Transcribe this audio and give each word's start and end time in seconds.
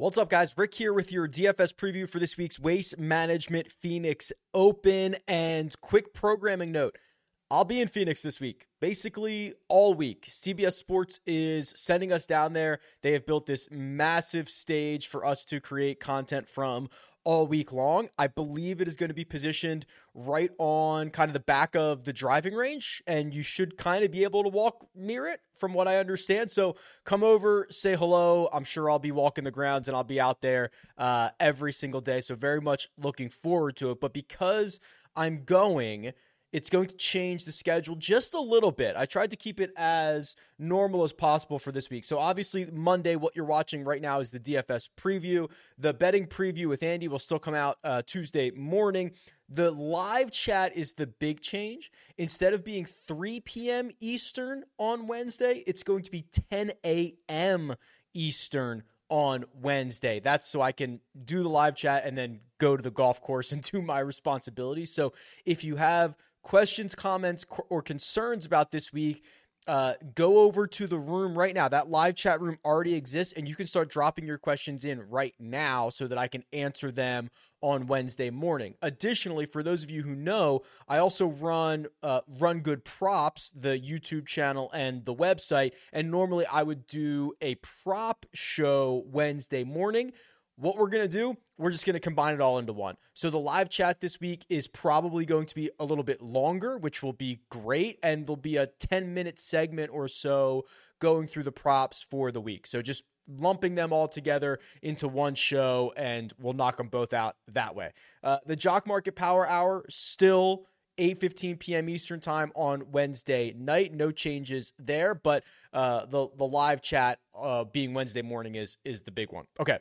What's 0.00 0.16
up, 0.16 0.30
guys? 0.30 0.56
Rick 0.56 0.72
here 0.72 0.94
with 0.94 1.12
your 1.12 1.28
DFS 1.28 1.74
preview 1.74 2.08
for 2.08 2.18
this 2.18 2.38
week's 2.38 2.58
Waste 2.58 2.98
Management 2.98 3.70
Phoenix 3.70 4.32
Open. 4.54 5.14
And 5.28 5.78
quick 5.82 6.14
programming 6.14 6.72
note 6.72 6.96
I'll 7.50 7.66
be 7.66 7.82
in 7.82 7.88
Phoenix 7.88 8.22
this 8.22 8.40
week, 8.40 8.66
basically 8.80 9.52
all 9.68 9.92
week. 9.92 10.24
CBS 10.30 10.72
Sports 10.72 11.20
is 11.26 11.74
sending 11.76 12.14
us 12.14 12.24
down 12.24 12.54
there. 12.54 12.78
They 13.02 13.12
have 13.12 13.26
built 13.26 13.44
this 13.44 13.68
massive 13.70 14.48
stage 14.48 15.06
for 15.06 15.22
us 15.22 15.44
to 15.44 15.60
create 15.60 16.00
content 16.00 16.48
from 16.48 16.88
all 17.24 17.46
week 17.46 17.72
long. 17.72 18.08
I 18.18 18.26
believe 18.26 18.80
it 18.80 18.88
is 18.88 18.96
going 18.96 19.08
to 19.08 19.14
be 19.14 19.24
positioned 19.24 19.86
right 20.14 20.50
on 20.58 21.10
kind 21.10 21.28
of 21.28 21.34
the 21.34 21.40
back 21.40 21.76
of 21.76 22.04
the 22.04 22.12
driving 22.12 22.54
range, 22.54 23.02
and 23.06 23.34
you 23.34 23.42
should 23.42 23.76
kind 23.76 24.04
of 24.04 24.10
be 24.10 24.24
able 24.24 24.42
to 24.42 24.48
walk 24.48 24.86
near 24.94 25.26
it 25.26 25.40
from 25.54 25.74
what 25.74 25.86
I 25.86 25.98
understand. 25.98 26.50
So 26.50 26.76
come 27.04 27.22
over, 27.22 27.66
say 27.70 27.96
hello. 27.96 28.48
I'm 28.52 28.64
sure 28.64 28.90
I'll 28.90 28.98
be 28.98 29.12
walking 29.12 29.44
the 29.44 29.50
grounds 29.50 29.88
and 29.88 29.96
I'll 29.96 30.04
be 30.04 30.20
out 30.20 30.40
there 30.40 30.70
uh, 30.96 31.30
every 31.38 31.72
single 31.72 32.00
day. 32.00 32.20
So 32.20 32.34
very 32.34 32.60
much 32.60 32.88
looking 32.96 33.28
forward 33.28 33.76
to 33.76 33.90
it. 33.90 34.00
But 34.00 34.14
because 34.14 34.80
I'm 35.14 35.44
going, 35.44 36.12
it's 36.52 36.68
going 36.68 36.86
to 36.88 36.96
change 36.96 37.44
the 37.44 37.52
schedule 37.52 37.94
just 37.94 38.34
a 38.34 38.40
little 38.40 38.72
bit. 38.72 38.96
I 38.96 39.06
tried 39.06 39.30
to 39.30 39.36
keep 39.36 39.60
it 39.60 39.72
as 39.76 40.34
normal 40.58 41.04
as 41.04 41.12
possible 41.12 41.58
for 41.58 41.72
this 41.72 41.90
week. 41.90 42.04
So, 42.04 42.18
obviously, 42.18 42.66
Monday, 42.72 43.16
what 43.16 43.36
you're 43.36 43.44
watching 43.44 43.84
right 43.84 44.02
now 44.02 44.20
is 44.20 44.30
the 44.30 44.40
DFS 44.40 44.88
preview. 44.96 45.48
The 45.78 45.94
betting 45.94 46.26
preview 46.26 46.66
with 46.66 46.82
Andy 46.82 47.08
will 47.08 47.18
still 47.18 47.38
come 47.38 47.54
out 47.54 47.78
uh, 47.84 48.02
Tuesday 48.04 48.50
morning. 48.50 49.12
The 49.48 49.70
live 49.70 50.30
chat 50.30 50.76
is 50.76 50.92
the 50.92 51.06
big 51.06 51.40
change. 51.40 51.90
Instead 52.18 52.54
of 52.54 52.64
being 52.64 52.84
3 52.84 53.40
p.m. 53.40 53.90
Eastern 54.00 54.64
on 54.78 55.06
Wednesday, 55.06 55.64
it's 55.66 55.82
going 55.82 56.02
to 56.04 56.10
be 56.10 56.24
10 56.50 56.72
a.m. 56.84 57.74
Eastern 58.14 58.84
on 59.08 59.44
Wednesday. 59.60 60.20
That's 60.20 60.46
so 60.46 60.62
I 60.62 60.72
can 60.72 61.00
do 61.24 61.42
the 61.42 61.48
live 61.48 61.74
chat 61.74 62.04
and 62.06 62.16
then 62.16 62.40
go 62.58 62.76
to 62.76 62.82
the 62.82 62.92
golf 62.92 63.20
course 63.20 63.52
and 63.52 63.60
do 63.60 63.82
my 63.82 63.98
responsibilities. 63.98 64.92
So 64.92 65.12
if 65.44 65.64
you 65.64 65.76
have 65.76 66.16
questions, 66.42 66.94
comments, 66.94 67.44
or 67.68 67.82
concerns 67.82 68.46
about 68.46 68.70
this 68.70 68.92
week, 68.92 69.24
uh, 69.66 69.94
go 70.14 70.40
over 70.40 70.66
to 70.66 70.86
the 70.86 70.96
room 70.96 71.36
right 71.38 71.54
now. 71.54 71.68
That 71.68 71.90
live 71.90 72.14
chat 72.14 72.40
room 72.40 72.58
already 72.64 72.94
exists, 72.94 73.34
and 73.34 73.46
you 73.46 73.54
can 73.54 73.66
start 73.66 73.90
dropping 73.90 74.26
your 74.26 74.38
questions 74.38 74.84
in 74.84 75.00
right 75.08 75.34
now 75.38 75.90
so 75.90 76.06
that 76.06 76.18
I 76.18 76.28
can 76.28 76.44
answer 76.52 76.90
them 76.90 77.30
on 77.60 77.86
Wednesday 77.86 78.30
morning. 78.30 78.74
Additionally, 78.80 79.44
for 79.44 79.62
those 79.62 79.84
of 79.84 79.90
you 79.90 80.02
who 80.02 80.14
know, 80.14 80.62
I 80.88 80.98
also 80.98 81.26
run 81.26 81.86
uh, 82.02 82.22
Run 82.26 82.60
Good 82.60 82.84
Props, 82.84 83.50
the 83.50 83.78
YouTube 83.78 84.26
channel 84.26 84.70
and 84.72 85.04
the 85.04 85.14
website, 85.14 85.72
and 85.92 86.10
normally 86.10 86.46
I 86.46 86.62
would 86.62 86.86
do 86.86 87.34
a 87.42 87.56
prop 87.56 88.24
show 88.32 89.04
Wednesday 89.06 89.62
morning. 89.62 90.12
What 90.56 90.76
we're 90.76 90.90
to 90.90 91.08
do, 91.08 91.36
we're 91.60 91.70
just 91.70 91.84
going 91.84 91.94
to 91.94 92.00
combine 92.00 92.34
it 92.34 92.40
all 92.40 92.58
into 92.58 92.72
one. 92.72 92.96
So 93.12 93.28
the 93.28 93.38
live 93.38 93.68
chat 93.68 94.00
this 94.00 94.18
week 94.18 94.46
is 94.48 94.66
probably 94.66 95.26
going 95.26 95.44
to 95.46 95.54
be 95.54 95.70
a 95.78 95.84
little 95.84 96.02
bit 96.02 96.22
longer, 96.22 96.78
which 96.78 97.02
will 97.02 97.12
be 97.12 97.40
great. 97.50 97.98
And 98.02 98.26
there'll 98.26 98.36
be 98.36 98.56
a 98.56 98.66
10 98.66 99.12
minute 99.12 99.38
segment 99.38 99.90
or 99.92 100.08
so 100.08 100.64
going 101.00 101.26
through 101.26 101.42
the 101.42 101.52
props 101.52 102.02
for 102.02 102.32
the 102.32 102.40
week. 102.40 102.66
So 102.66 102.80
just 102.80 103.04
lumping 103.28 103.74
them 103.74 103.92
all 103.92 104.08
together 104.08 104.58
into 104.82 105.06
one 105.06 105.34
show 105.34 105.92
and 105.96 106.32
we'll 106.38 106.54
knock 106.54 106.78
them 106.78 106.88
both 106.88 107.12
out 107.12 107.36
that 107.48 107.76
way. 107.76 107.92
Uh, 108.24 108.38
the 108.46 108.56
Jock 108.56 108.86
Market 108.86 109.14
Power 109.14 109.46
Hour 109.46 109.84
still 109.88 110.66
8:15 110.98 111.58
p.m. 111.58 111.88
Eastern 111.88 112.20
Time 112.20 112.52
on 112.54 112.90
Wednesday 112.90 113.54
night. 113.56 113.94
No 113.94 114.10
changes 114.10 114.72
there, 114.78 115.14
but 115.14 115.44
uh, 115.72 116.06
the 116.06 116.28
the 116.36 116.44
live 116.44 116.82
chat 116.82 117.20
uh, 117.38 117.64
being 117.64 117.94
Wednesday 117.94 118.22
morning 118.22 118.54
is 118.54 118.78
is 118.84 119.02
the 119.02 119.10
big 119.10 119.32
one. 119.32 119.46
Okay, 119.58 119.78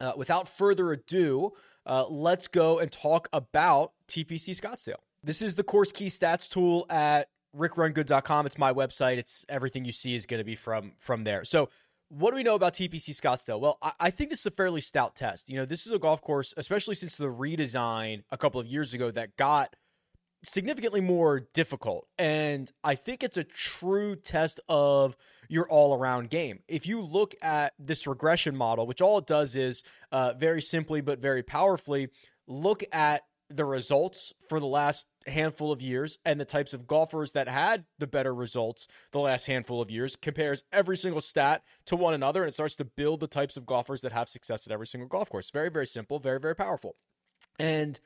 uh, 0.00 0.12
without 0.16 0.48
further 0.48 0.92
ado, 0.92 1.52
uh, 1.86 2.06
let's 2.08 2.48
go 2.48 2.78
and 2.78 2.90
talk 2.90 3.28
about 3.32 3.92
TPC 4.08 4.50
Scottsdale. 4.50 5.00
This 5.22 5.42
is 5.42 5.54
the 5.54 5.62
course 5.62 5.92
key 5.92 6.06
stats 6.06 6.48
tool 6.48 6.86
at 6.90 7.28
rickrungood.com. 7.56 8.46
It's 8.46 8.58
my 8.58 8.72
website. 8.72 9.16
It's 9.16 9.44
everything 9.48 9.84
you 9.84 9.92
see 9.92 10.14
is 10.14 10.26
going 10.26 10.38
to 10.38 10.44
be 10.44 10.54
from 10.54 10.92
from 10.98 11.24
there. 11.24 11.44
So, 11.44 11.68
what 12.08 12.30
do 12.30 12.36
we 12.36 12.42
know 12.42 12.54
about 12.54 12.74
TPC 12.74 13.10
Scottsdale? 13.10 13.60
Well, 13.60 13.78
I, 13.82 13.92
I, 13.98 14.10
think 14.10 14.30
this 14.30 14.40
is 14.40 14.46
a 14.46 14.50
fairly 14.52 14.80
stout 14.80 15.16
test. 15.16 15.50
You 15.50 15.56
know, 15.56 15.64
this 15.64 15.86
is 15.86 15.92
a 15.92 15.98
golf 15.98 16.20
course, 16.20 16.54
especially 16.56 16.94
since 16.94 17.16
the 17.16 17.26
redesign 17.26 18.22
a 18.30 18.38
couple 18.38 18.60
of 18.60 18.66
years 18.66 18.94
ago 18.94 19.10
that 19.10 19.36
got 19.36 19.74
significantly 20.46 21.00
more 21.00 21.40
difficult. 21.52 22.06
And 22.18 22.70
I 22.84 22.94
think 22.94 23.22
it's 23.22 23.36
a 23.36 23.44
true 23.44 24.16
test 24.16 24.60
of 24.68 25.16
your 25.48 25.68
all 25.68 25.94
around 25.94 26.30
game. 26.30 26.60
If 26.68 26.86
you 26.86 27.00
look 27.00 27.34
at 27.42 27.74
this 27.78 28.06
regression 28.06 28.56
model, 28.56 28.86
which 28.86 29.00
all 29.00 29.18
it 29.18 29.26
does 29.26 29.56
is 29.56 29.82
uh, 30.12 30.34
very 30.36 30.62
simply 30.62 31.00
but 31.00 31.18
very 31.18 31.42
powerfully 31.42 32.08
look 32.46 32.82
at 32.92 33.22
the 33.48 33.64
results 33.64 34.32
for 34.48 34.58
the 34.58 34.66
last 34.66 35.06
handful 35.26 35.70
of 35.70 35.80
years 35.80 36.18
and 36.24 36.40
the 36.40 36.44
types 36.44 36.74
of 36.74 36.86
golfers 36.86 37.32
that 37.32 37.48
had 37.48 37.84
the 37.98 38.06
better 38.06 38.34
results 38.34 38.88
the 39.12 39.20
last 39.20 39.46
handful 39.46 39.80
of 39.80 39.90
years 39.90 40.16
compares 40.16 40.64
every 40.72 40.96
single 40.96 41.20
stat 41.20 41.62
to 41.84 41.94
one 41.94 42.14
another 42.14 42.42
and 42.42 42.48
it 42.48 42.54
starts 42.54 42.74
to 42.74 42.84
build 42.84 43.20
the 43.20 43.28
types 43.28 43.56
of 43.56 43.64
golfers 43.64 44.00
that 44.00 44.12
have 44.12 44.28
success 44.28 44.66
at 44.66 44.72
every 44.72 44.86
single 44.86 45.08
golf 45.08 45.30
course 45.30 45.50
very 45.50 45.68
very 45.68 45.86
simple 45.86 46.18
very 46.18 46.40
very 46.40 46.56
powerful 46.56 46.96
and 47.58 48.00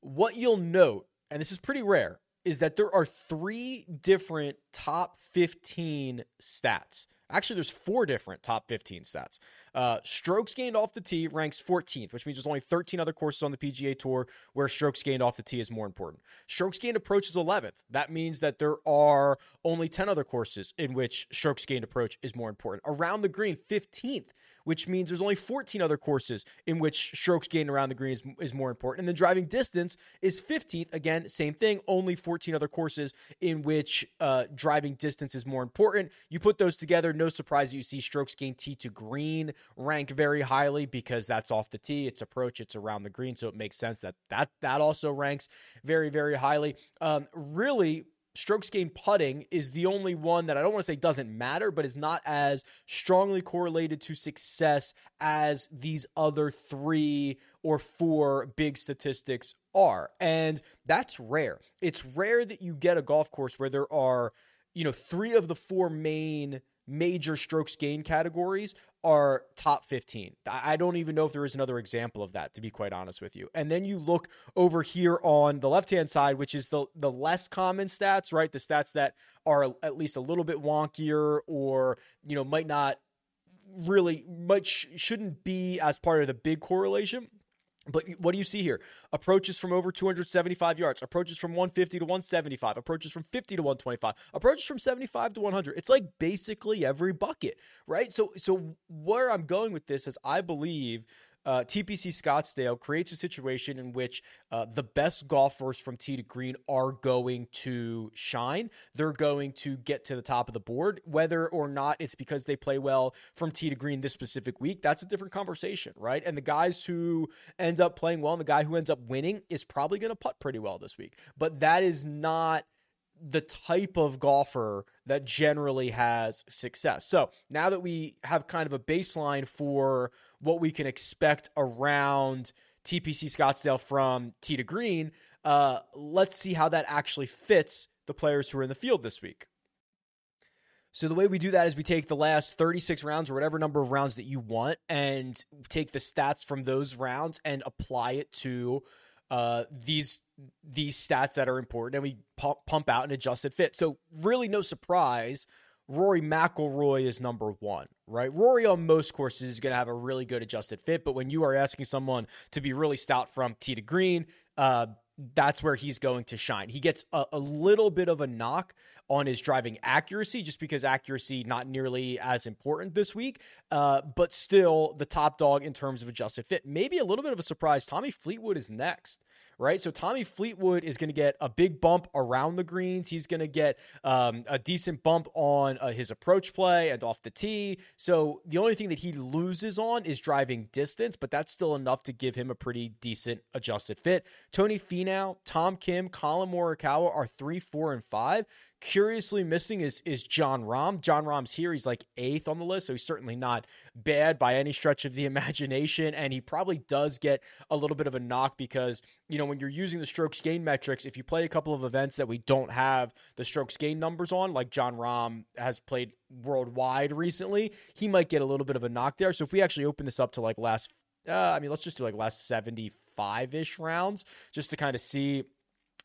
what 0.00 0.36
you'll 0.36 0.56
note 0.56 1.06
and 1.34 1.40
this 1.40 1.50
is 1.50 1.58
pretty 1.58 1.82
rare 1.82 2.20
is 2.44 2.60
that 2.60 2.76
there 2.76 2.94
are 2.94 3.04
three 3.04 3.84
different 4.02 4.56
top 4.72 5.16
15 5.16 6.22
stats. 6.40 7.06
Actually, 7.28 7.54
there's 7.54 7.70
four 7.70 8.06
different 8.06 8.42
top 8.44 8.68
15 8.68 9.02
stats. 9.02 9.40
Uh, 9.74 9.98
strokes 10.04 10.54
gained 10.54 10.76
off 10.76 10.92
the 10.92 11.00
tee 11.00 11.26
ranks 11.26 11.60
14th, 11.60 12.12
which 12.12 12.24
means 12.24 12.38
there's 12.38 12.46
only 12.46 12.60
13 12.60 13.00
other 13.00 13.12
courses 13.12 13.42
on 13.42 13.50
the 13.50 13.56
PGA 13.56 13.98
Tour 13.98 14.28
where 14.52 14.68
strokes 14.68 15.02
gained 15.02 15.24
off 15.24 15.36
the 15.36 15.42
tee 15.42 15.58
is 15.58 15.72
more 15.72 15.86
important. 15.86 16.22
Strokes 16.46 16.78
gained 16.78 16.96
approach 16.96 17.28
is 17.28 17.34
11th. 17.34 17.82
That 17.90 18.12
means 18.12 18.38
that 18.38 18.60
there 18.60 18.76
are 18.86 19.36
only 19.64 19.88
10 19.88 20.08
other 20.08 20.22
courses 20.22 20.72
in 20.78 20.94
which 20.94 21.26
strokes 21.32 21.66
gained 21.66 21.82
approach 21.82 22.16
is 22.22 22.36
more 22.36 22.48
important. 22.48 22.84
Around 22.86 23.22
the 23.22 23.28
green, 23.28 23.56
15th 23.56 24.28
which 24.64 24.88
means 24.88 25.10
there's 25.10 25.22
only 25.22 25.34
14 25.34 25.80
other 25.80 25.96
courses 25.96 26.44
in 26.66 26.78
which 26.78 27.12
strokes 27.14 27.48
gained 27.48 27.70
around 27.70 27.88
the 27.88 27.94
green 27.94 28.12
is, 28.12 28.22
is 28.40 28.54
more 28.54 28.70
important. 28.70 29.00
And 29.00 29.08
then 29.08 29.14
driving 29.14 29.46
distance 29.46 29.96
is 30.22 30.42
15th. 30.42 30.92
Again, 30.92 31.28
same 31.28 31.54
thing, 31.54 31.80
only 31.86 32.14
14 32.14 32.54
other 32.54 32.68
courses 32.68 33.12
in 33.40 33.62
which 33.62 34.06
uh, 34.20 34.44
driving 34.54 34.94
distance 34.94 35.34
is 35.34 35.46
more 35.46 35.62
important. 35.62 36.10
You 36.28 36.40
put 36.40 36.58
those 36.58 36.76
together, 36.76 37.12
no 37.12 37.28
surprise 37.28 37.70
that 37.70 37.76
you 37.76 37.82
see 37.82 38.00
strokes 38.00 38.34
gained 38.34 38.58
tee 38.58 38.74
to 38.76 38.90
green 38.90 39.52
rank 39.76 40.10
very 40.10 40.42
highly 40.42 40.86
because 40.86 41.26
that's 41.26 41.50
off 41.50 41.70
the 41.70 41.78
tee, 41.78 42.06
it's 42.06 42.22
approach, 42.22 42.60
it's 42.60 42.76
around 42.76 43.02
the 43.02 43.10
green. 43.10 43.36
So 43.36 43.48
it 43.48 43.54
makes 43.54 43.76
sense 43.76 44.00
that 44.00 44.14
that, 44.30 44.50
that 44.60 44.80
also 44.80 45.12
ranks 45.12 45.48
very, 45.84 46.10
very 46.10 46.34
highly. 46.34 46.76
Um, 47.00 47.28
really, 47.34 48.06
strokes 48.34 48.70
gained 48.70 48.94
putting 48.94 49.46
is 49.50 49.70
the 49.70 49.86
only 49.86 50.14
one 50.14 50.46
that 50.46 50.56
I 50.56 50.62
don't 50.62 50.72
want 50.72 50.84
to 50.84 50.92
say 50.92 50.96
doesn't 50.96 51.30
matter, 51.30 51.70
but 51.70 51.84
is 51.84 51.96
not 51.96 52.20
as 52.26 52.64
strongly 52.86 53.40
correlated 53.40 54.00
to 54.02 54.14
success 54.14 54.92
as 55.20 55.68
these 55.72 56.06
other 56.16 56.50
three 56.50 57.38
or 57.62 57.78
four 57.78 58.46
big 58.56 58.76
statistics 58.76 59.54
are. 59.74 60.10
And 60.20 60.60
that's 60.86 61.20
rare. 61.20 61.60
It's 61.80 62.04
rare 62.04 62.44
that 62.44 62.60
you 62.60 62.74
get 62.74 62.98
a 62.98 63.02
golf 63.02 63.30
course 63.30 63.58
where 63.58 63.70
there 63.70 63.92
are, 63.92 64.32
you 64.74 64.84
know, 64.84 64.92
three 64.92 65.34
of 65.34 65.48
the 65.48 65.54
four 65.54 65.88
main 65.88 66.60
major 66.86 67.36
strokes 67.36 67.76
gain 67.76 68.02
categories 68.02 68.74
are 69.04 69.42
top 69.54 69.84
15. 69.84 70.34
I 70.50 70.76
don't 70.76 70.96
even 70.96 71.14
know 71.14 71.26
if 71.26 71.32
there 71.32 71.44
is 71.44 71.54
another 71.54 71.78
example 71.78 72.22
of 72.22 72.32
that, 72.32 72.54
to 72.54 72.62
be 72.62 72.70
quite 72.70 72.94
honest 72.94 73.20
with 73.20 73.36
you. 73.36 73.50
And 73.54 73.70
then 73.70 73.84
you 73.84 73.98
look 73.98 74.28
over 74.56 74.80
here 74.80 75.20
on 75.22 75.60
the 75.60 75.68
left 75.68 75.90
hand 75.90 76.08
side, 76.08 76.36
which 76.36 76.54
is 76.54 76.68
the, 76.68 76.86
the 76.96 77.12
less 77.12 77.46
common 77.46 77.88
stats, 77.88 78.32
right? 78.32 78.50
The 78.50 78.58
stats 78.58 78.92
that 78.92 79.14
are 79.44 79.74
at 79.82 79.96
least 79.96 80.16
a 80.16 80.22
little 80.22 80.44
bit 80.44 80.56
wonkier 80.56 81.40
or, 81.46 81.98
you 82.22 82.34
know, 82.34 82.44
might 82.44 82.66
not 82.66 82.98
really 83.76 84.24
much 84.26 84.88
shouldn't 84.96 85.44
be 85.44 85.78
as 85.80 85.98
part 85.98 86.22
of 86.22 86.26
the 86.26 86.34
big 86.34 86.60
correlation. 86.60 87.28
But 87.90 88.04
what 88.18 88.32
do 88.32 88.38
you 88.38 88.44
see 88.44 88.62
here? 88.62 88.80
Approaches 89.12 89.58
from 89.58 89.72
over 89.72 89.92
275 89.92 90.78
yards, 90.78 91.02
approaches 91.02 91.36
from 91.36 91.52
150 91.52 91.98
to 91.98 92.04
175, 92.04 92.78
approaches 92.78 93.12
from 93.12 93.24
50 93.24 93.56
to 93.56 93.62
125, 93.62 94.14
approaches 94.32 94.64
from 94.64 94.78
75 94.78 95.34
to 95.34 95.40
100. 95.40 95.76
It's 95.76 95.90
like 95.90 96.04
basically 96.18 96.86
every 96.86 97.12
bucket, 97.12 97.58
right? 97.86 98.12
So 98.12 98.32
so 98.36 98.76
where 98.88 99.30
I'm 99.30 99.44
going 99.44 99.72
with 99.72 99.86
this 99.86 100.06
is 100.06 100.16
I 100.24 100.40
believe 100.40 101.04
uh, 101.44 101.60
TPC 101.60 102.08
Scottsdale 102.08 102.78
creates 102.78 103.12
a 103.12 103.16
situation 103.16 103.78
in 103.78 103.92
which 103.92 104.22
uh, 104.50 104.66
the 104.72 104.82
best 104.82 105.28
golfers 105.28 105.78
from 105.78 105.96
tee 105.96 106.16
to 106.16 106.22
green 106.22 106.56
are 106.68 106.92
going 106.92 107.48
to 107.52 108.10
shine. 108.14 108.70
They're 108.94 109.12
going 109.12 109.52
to 109.52 109.76
get 109.76 110.04
to 110.04 110.16
the 110.16 110.22
top 110.22 110.48
of 110.48 110.54
the 110.54 110.60
board. 110.60 111.00
Whether 111.04 111.48
or 111.48 111.68
not 111.68 111.96
it's 111.98 112.14
because 112.14 112.44
they 112.44 112.56
play 112.56 112.78
well 112.78 113.14
from 113.34 113.50
tee 113.50 113.70
to 113.70 113.76
green 113.76 114.00
this 114.00 114.12
specific 114.12 114.60
week, 114.60 114.82
that's 114.82 115.02
a 115.02 115.06
different 115.06 115.32
conversation, 115.32 115.92
right? 115.96 116.22
And 116.24 116.36
the 116.36 116.42
guys 116.42 116.84
who 116.84 117.28
end 117.58 117.80
up 117.80 117.96
playing 117.96 118.20
well 118.20 118.32
and 118.32 118.40
the 118.40 118.44
guy 118.44 118.64
who 118.64 118.76
ends 118.76 118.90
up 118.90 119.00
winning 119.06 119.42
is 119.50 119.64
probably 119.64 119.98
going 119.98 120.10
to 120.12 120.16
putt 120.16 120.40
pretty 120.40 120.58
well 120.58 120.78
this 120.78 120.96
week. 120.98 121.18
But 121.36 121.60
that 121.60 121.82
is 121.82 122.04
not 122.04 122.64
the 123.20 123.40
type 123.40 123.96
of 123.96 124.18
golfer 124.18 124.84
that 125.06 125.24
generally 125.24 125.90
has 125.90 126.44
success. 126.48 127.06
So 127.06 127.30
now 127.48 127.70
that 127.70 127.80
we 127.80 128.16
have 128.24 128.46
kind 128.46 128.66
of 128.66 128.72
a 128.72 128.78
baseline 128.78 129.46
for 129.46 130.10
what 130.44 130.60
we 130.60 130.70
can 130.70 130.86
expect 130.86 131.50
around 131.56 132.52
TPC 132.84 133.24
Scottsdale 133.24 133.80
from 133.80 134.32
tee 134.40 134.56
to 134.56 134.62
green, 134.62 135.10
uh, 135.44 135.80
let's 135.94 136.36
see 136.36 136.52
how 136.52 136.68
that 136.68 136.84
actually 136.88 137.26
fits 137.26 137.88
the 138.06 138.14
players 138.14 138.50
who 138.50 138.58
are 138.58 138.62
in 138.62 138.68
the 138.68 138.74
field 138.74 139.02
this 139.02 139.22
week. 139.22 139.46
So 140.92 141.08
the 141.08 141.14
way 141.14 141.26
we 141.26 141.40
do 141.40 141.50
that 141.50 141.66
is 141.66 141.74
we 141.74 141.82
take 141.82 142.06
the 142.06 142.14
last 142.14 142.56
36 142.56 143.02
rounds 143.02 143.28
or 143.28 143.34
whatever 143.34 143.58
number 143.58 143.80
of 143.80 143.90
rounds 143.90 144.14
that 144.14 144.22
you 144.24 144.38
want 144.38 144.78
and 144.88 145.36
take 145.68 145.90
the 145.90 145.98
stats 145.98 146.44
from 146.44 146.62
those 146.62 146.94
rounds 146.94 147.40
and 147.44 147.64
apply 147.66 148.12
it 148.12 148.30
to 148.32 148.82
uh, 149.30 149.64
these 149.72 150.20
these 150.62 150.96
stats 150.96 151.34
that 151.34 151.48
are 151.48 151.58
important 151.58 151.96
and 151.96 152.02
we 152.02 152.18
pump, 152.36 152.58
pump 152.66 152.88
out 152.88 153.04
an 153.04 153.10
adjusted 153.10 153.54
fit. 153.54 153.74
So 153.74 153.98
really 154.12 154.46
no 154.46 154.62
surprise 154.62 155.46
Rory 155.88 156.22
McIlroy 156.22 157.06
is 157.06 157.20
number 157.20 157.52
one, 157.60 157.86
right? 158.06 158.32
Rory 158.32 158.64
on 158.64 158.86
most 158.86 159.12
courses 159.12 159.48
is 159.48 159.60
going 159.60 159.72
to 159.72 159.76
have 159.76 159.88
a 159.88 159.94
really 159.94 160.24
good 160.24 160.42
adjusted 160.42 160.80
fit, 160.80 161.04
but 161.04 161.14
when 161.14 161.30
you 161.30 161.44
are 161.44 161.54
asking 161.54 161.84
someone 161.84 162.26
to 162.52 162.60
be 162.60 162.72
really 162.72 162.96
stout 162.96 163.32
from 163.32 163.54
tee 163.60 163.74
to 163.74 163.82
green, 163.82 164.26
uh, 164.56 164.86
that's 165.34 165.62
where 165.62 165.74
he's 165.74 165.98
going 165.98 166.24
to 166.24 166.36
shine. 166.36 166.68
He 166.68 166.80
gets 166.80 167.04
a, 167.12 167.24
a, 167.32 167.38
little 167.38 167.90
bit 167.90 168.08
of 168.08 168.20
a 168.20 168.26
knock 168.26 168.74
on 169.08 169.26
his 169.26 169.40
driving 169.40 169.78
accuracy, 169.82 170.42
just 170.42 170.58
because 170.58 170.84
accuracy 170.84 171.44
not 171.44 171.68
nearly 171.68 172.18
as 172.18 172.46
important 172.46 172.94
this 172.94 173.14
week, 173.14 173.40
uh, 173.70 174.02
but 174.16 174.32
still 174.32 174.94
the 174.98 175.06
top 175.06 175.38
dog 175.38 175.62
in 175.62 175.72
terms 175.72 176.02
of 176.02 176.08
adjusted 176.08 176.46
fit. 176.46 176.66
Maybe 176.66 176.98
a 176.98 177.04
little 177.04 177.22
bit 177.22 177.32
of 177.32 177.38
a 177.38 177.42
surprise. 177.42 177.86
Tommy 177.86 178.10
Fleetwood 178.10 178.56
is 178.56 178.70
next 178.70 179.22
right? 179.58 179.80
So 179.80 179.90
Tommy 179.90 180.24
Fleetwood 180.24 180.84
is 180.84 180.96
going 180.96 181.08
to 181.08 181.14
get 181.14 181.36
a 181.40 181.48
big 181.48 181.80
bump 181.80 182.08
around 182.14 182.56
the 182.56 182.64
greens. 182.64 183.10
He's 183.10 183.26
going 183.26 183.40
to 183.40 183.48
get 183.48 183.78
um, 184.02 184.44
a 184.48 184.58
decent 184.58 185.02
bump 185.02 185.28
on 185.34 185.78
uh, 185.78 185.88
his 185.88 186.10
approach 186.10 186.54
play 186.54 186.90
and 186.90 187.02
off 187.02 187.22
the 187.22 187.30
tee. 187.30 187.78
So 187.96 188.40
the 188.46 188.58
only 188.58 188.74
thing 188.74 188.88
that 188.88 189.00
he 189.00 189.12
loses 189.12 189.78
on 189.78 190.04
is 190.04 190.20
driving 190.20 190.68
distance, 190.72 191.16
but 191.16 191.30
that's 191.30 191.52
still 191.52 191.74
enough 191.74 192.02
to 192.04 192.12
give 192.12 192.34
him 192.34 192.50
a 192.50 192.54
pretty 192.54 192.90
decent 193.00 193.42
adjusted 193.54 193.98
fit. 193.98 194.24
Tony 194.52 194.78
Finau, 194.78 195.36
Tom 195.44 195.76
Kim, 195.76 196.08
Collin 196.08 196.50
Morikawa 196.50 197.14
are 197.14 197.26
three, 197.26 197.60
four, 197.60 197.92
and 197.92 198.04
five. 198.04 198.46
Curiously 198.84 199.44
missing 199.44 199.80
is 199.80 200.02
is 200.02 200.24
Jon 200.24 200.64
Rahm. 200.64 201.00
Jon 201.00 201.24
Rahm's 201.24 201.54
here. 201.54 201.72
He's 201.72 201.86
like 201.86 202.04
eighth 202.18 202.46
on 202.46 202.58
the 202.58 202.66
list, 202.66 202.86
so 202.86 202.92
he's 202.92 203.02
certainly 203.02 203.34
not 203.34 203.66
bad 203.96 204.38
by 204.38 204.56
any 204.56 204.72
stretch 204.72 205.06
of 205.06 205.14
the 205.14 205.24
imagination. 205.24 206.12
And 206.12 206.34
he 206.34 206.42
probably 206.42 206.76
does 206.86 207.16
get 207.16 207.42
a 207.70 207.78
little 207.78 207.96
bit 207.96 208.06
of 208.06 208.14
a 208.14 208.20
knock 208.20 208.58
because, 208.58 209.00
you 209.26 209.38
know, 209.38 209.46
when 209.46 209.58
you're 209.58 209.70
using 209.70 210.00
the 210.00 210.06
strokes 210.06 210.42
gain 210.42 210.64
metrics, 210.64 211.06
if 211.06 211.16
you 211.16 211.24
play 211.24 211.44
a 211.44 211.48
couple 211.48 211.72
of 211.72 211.82
events 211.82 212.16
that 212.16 212.28
we 212.28 212.36
don't 212.36 212.70
have 212.70 213.14
the 213.36 213.44
strokes 213.44 213.78
gain 213.78 213.98
numbers 213.98 214.32
on, 214.32 214.52
like 214.52 214.68
Jon 214.68 214.96
Rahm 214.96 215.44
has 215.56 215.80
played 215.80 216.12
worldwide 216.42 217.16
recently, 217.16 217.72
he 217.94 218.06
might 218.06 218.28
get 218.28 218.42
a 218.42 218.44
little 218.44 218.66
bit 218.66 218.76
of 218.76 218.84
a 218.84 218.90
knock 218.90 219.16
there. 219.16 219.32
So 219.32 219.44
if 219.44 219.52
we 219.52 219.62
actually 219.62 219.86
open 219.86 220.04
this 220.04 220.20
up 220.20 220.32
to 220.32 220.42
like 220.42 220.58
last 220.58 220.92
uh, 221.26 221.54
I 221.56 221.60
mean, 221.60 221.70
let's 221.70 221.82
just 221.82 221.96
do 221.96 222.04
like 222.04 222.14
last 222.14 222.46
75 222.46 223.54
ish 223.54 223.78
rounds 223.78 224.26
just 224.52 224.68
to 224.70 224.76
kind 224.76 224.94
of 224.94 225.00
see 225.00 225.44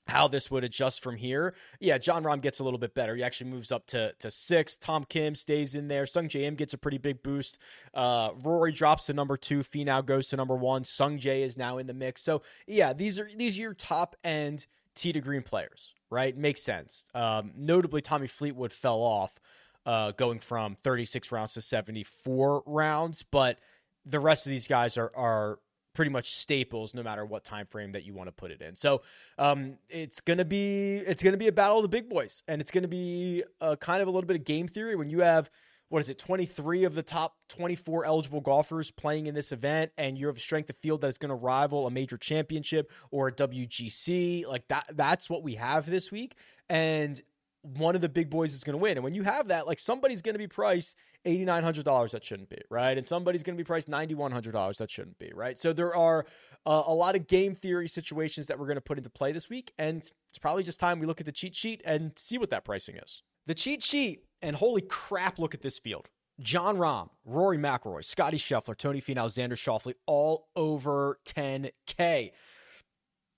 how 0.10 0.28
this 0.28 0.52
would 0.52 0.64
adjust 0.64 1.02
from 1.02 1.16
here. 1.16 1.54
Yeah, 1.80 1.98
Jon 1.98 2.24
Rahm 2.24 2.42
gets 2.42 2.60
a 2.60 2.64
little 2.64 2.80
bit 2.80 2.94
better. 2.94 3.16
He 3.16 3.24
actually 3.24 3.50
moves 3.50 3.72
up 3.72 3.88
to 3.88 4.14
to 4.20 4.32
six. 4.32 4.78
Tom 4.78 5.04
Kim 5.04 5.36
stays 5.36 5.76
in 5.76 5.88
there. 5.88 6.06
Sungjae 6.06 6.44
Im 6.44 6.56
gets 6.56 6.74
a 6.74 6.78
pretty 6.78 6.98
big 6.98 7.24
boost. 7.24 7.58
Uh, 7.94 8.32
Rory 8.44 8.72
drops 8.72 9.06
to 9.08 9.14
number 9.14 9.38
two. 9.38 9.60
Finau 9.60 10.06
goes 10.06 10.28
to 10.28 10.38
number 10.38 10.56
one. 10.56 10.84
Sungjae 10.84 11.42
is 11.42 11.58
now 11.58 11.78
in 11.78 11.88
the 11.88 11.94
mix. 11.94 12.22
So 12.22 12.42
yeah, 12.68 12.94
these 12.94 13.20
are 13.20 13.30
these 13.36 13.58
are 13.58 13.62
your 13.62 13.74
top 13.74 14.16
end 14.24 14.66
tee 14.96 15.14
to 15.14 15.22
green 15.22 15.42
players, 15.42 15.94
right? 16.10 16.36
Makes 16.38 16.62
sense. 16.62 17.06
Um, 17.14 17.52
notably, 17.56 18.02
Tommy 18.02 18.28
Fleetwood 18.28 18.72
fell 18.72 19.00
off, 19.00 19.40
uh, 19.86 20.12
going 20.12 20.40
from 20.40 20.76
36 20.84 21.32
rounds 21.32 21.54
to 21.54 21.62
74 21.62 22.64
rounds, 22.66 23.24
but 23.24 23.60
the 24.06 24.20
rest 24.20 24.46
of 24.46 24.50
these 24.50 24.68
guys 24.68 24.98
are 24.98 25.12
are 25.16 25.60
pretty 25.94 26.12
much 26.12 26.33
staples 26.33 26.94
no 26.94 27.03
matter 27.03 27.25
what 27.25 27.44
time 27.44 27.65
frame 27.65 27.91
that 27.91 28.03
you 28.03 28.13
want 28.13 28.27
to 28.27 28.31
put 28.31 28.51
it 28.51 28.62
in. 28.62 28.75
So 28.75 29.01
um, 29.38 29.77
it's 29.89 30.21
gonna 30.21 30.45
be 30.45 30.97
it's 30.97 31.24
gonna 31.24 31.38
be 31.38 31.47
a 31.47 31.51
battle 31.51 31.77
of 31.77 31.83
the 31.83 31.89
big 31.89 32.09
boys, 32.09 32.44
and 32.47 32.62
it's 32.62 32.71
gonna 32.71 32.88
be 32.88 33.44
a 33.62 33.75
kind 33.75 34.01
of 34.01 34.07
a 34.07 34.12
little 34.12 34.27
bit 34.27 34.38
of 34.38 34.45
game 34.45 34.68
theory 34.68 34.95
when 34.95 35.09
you 35.09 35.19
have 35.21 35.50
what 35.89 36.00
is 36.00 36.09
it 36.09 36.19
23 36.19 36.83
of 36.83 36.94
the 36.94 37.03
top 37.03 37.36
24 37.50 38.06
eligible 38.06 38.41
golfers 38.41 38.91
playing 38.91 39.25
in 39.25 39.33
this 39.33 39.51
event 39.51 39.91
and 39.97 40.18
you 40.18 40.27
have 40.27 40.38
a 40.38 40.39
strength 40.39 40.69
of 40.69 40.77
field 40.77 41.01
that 41.01 41.07
is 41.07 41.18
going 41.18 41.30
to 41.30 41.36
rival 41.36 41.88
a 41.88 41.91
major 41.91 42.18
championship 42.18 42.91
or 43.12 43.27
a 43.27 43.31
WGC 43.31 44.47
like 44.47 44.68
that 44.68 44.86
that's 44.94 45.30
what 45.30 45.44
we 45.44 45.56
have 45.56 45.89
this 45.89 46.12
week 46.12 46.36
and 46.69 47.21
one 47.62 47.96
of 47.96 48.02
the 48.02 48.10
big 48.10 48.30
boys 48.30 48.54
is 48.54 48.64
going 48.64 48.74
to 48.74 48.82
win. 48.82 48.98
And 48.98 49.04
when 49.04 49.14
you 49.14 49.24
have 49.24 49.50
that, 49.50 49.68
like 49.68 49.80
somebody's 49.80 50.22
going 50.22 50.36
to 50.36 50.40
be 50.40 50.48
priced 50.48 50.96
$8,900 51.26 52.12
that 52.12 52.24
shouldn't 52.24 52.50
be, 52.50 52.62
right? 52.70 52.98
And 52.98 53.06
somebody's 53.06 53.44
going 53.44 53.58
to 53.58 53.62
be 53.62 53.66
priced 53.68 53.90
$9,100 53.90 54.78
that 54.78 54.90
shouldn't 54.90 55.20
be, 55.20 55.32
right? 55.34 55.60
So 55.60 55.74
there 55.74 55.96
are 55.96 56.26
uh, 56.66 56.84
a 56.86 56.94
lot 56.94 57.16
of 57.16 57.28
game 57.28 57.56
theory 57.56 57.88
situations 57.88 58.48
that 58.48 58.60
we're 58.60 58.68
going 58.68 58.78
to 58.78 58.82
put 58.82 58.98
into 58.98 59.10
play 59.10 59.32
this 59.32 59.50
week. 59.50 59.74
And 59.78 59.98
it's 59.98 60.40
probably 60.40 60.64
just 60.64 60.80
time 60.80 61.00
we 61.00 61.06
look 61.06 61.20
at 61.20 61.26
the 61.26 61.32
cheat 61.32 61.56
sheet 61.56 61.82
and 61.86 62.14
see 62.18 62.38
what 62.38 62.50
that 62.52 62.64
pricing 62.64 62.96
is. 62.96 63.22
The 63.46 63.56
cheat 63.56 63.84
sheet, 63.84 64.24
and 64.42 64.56
holy 64.56 64.82
crap, 64.82 65.40
look 65.40 65.54
at 65.54 65.62
this 65.62 65.80
field. 65.80 66.08
Jon 66.40 66.78
Rahm, 66.78 67.10
Rory 67.26 67.58
McIlroy, 67.58 68.06
Scotty 68.06 68.38
Scheffler, 68.38 68.78
Tony 68.78 69.02
Finau, 69.02 69.26
Xander 69.26 69.54
Schauffele, 69.54 69.96
all 70.06 70.48
over 70.56 71.20
10K 71.26 72.32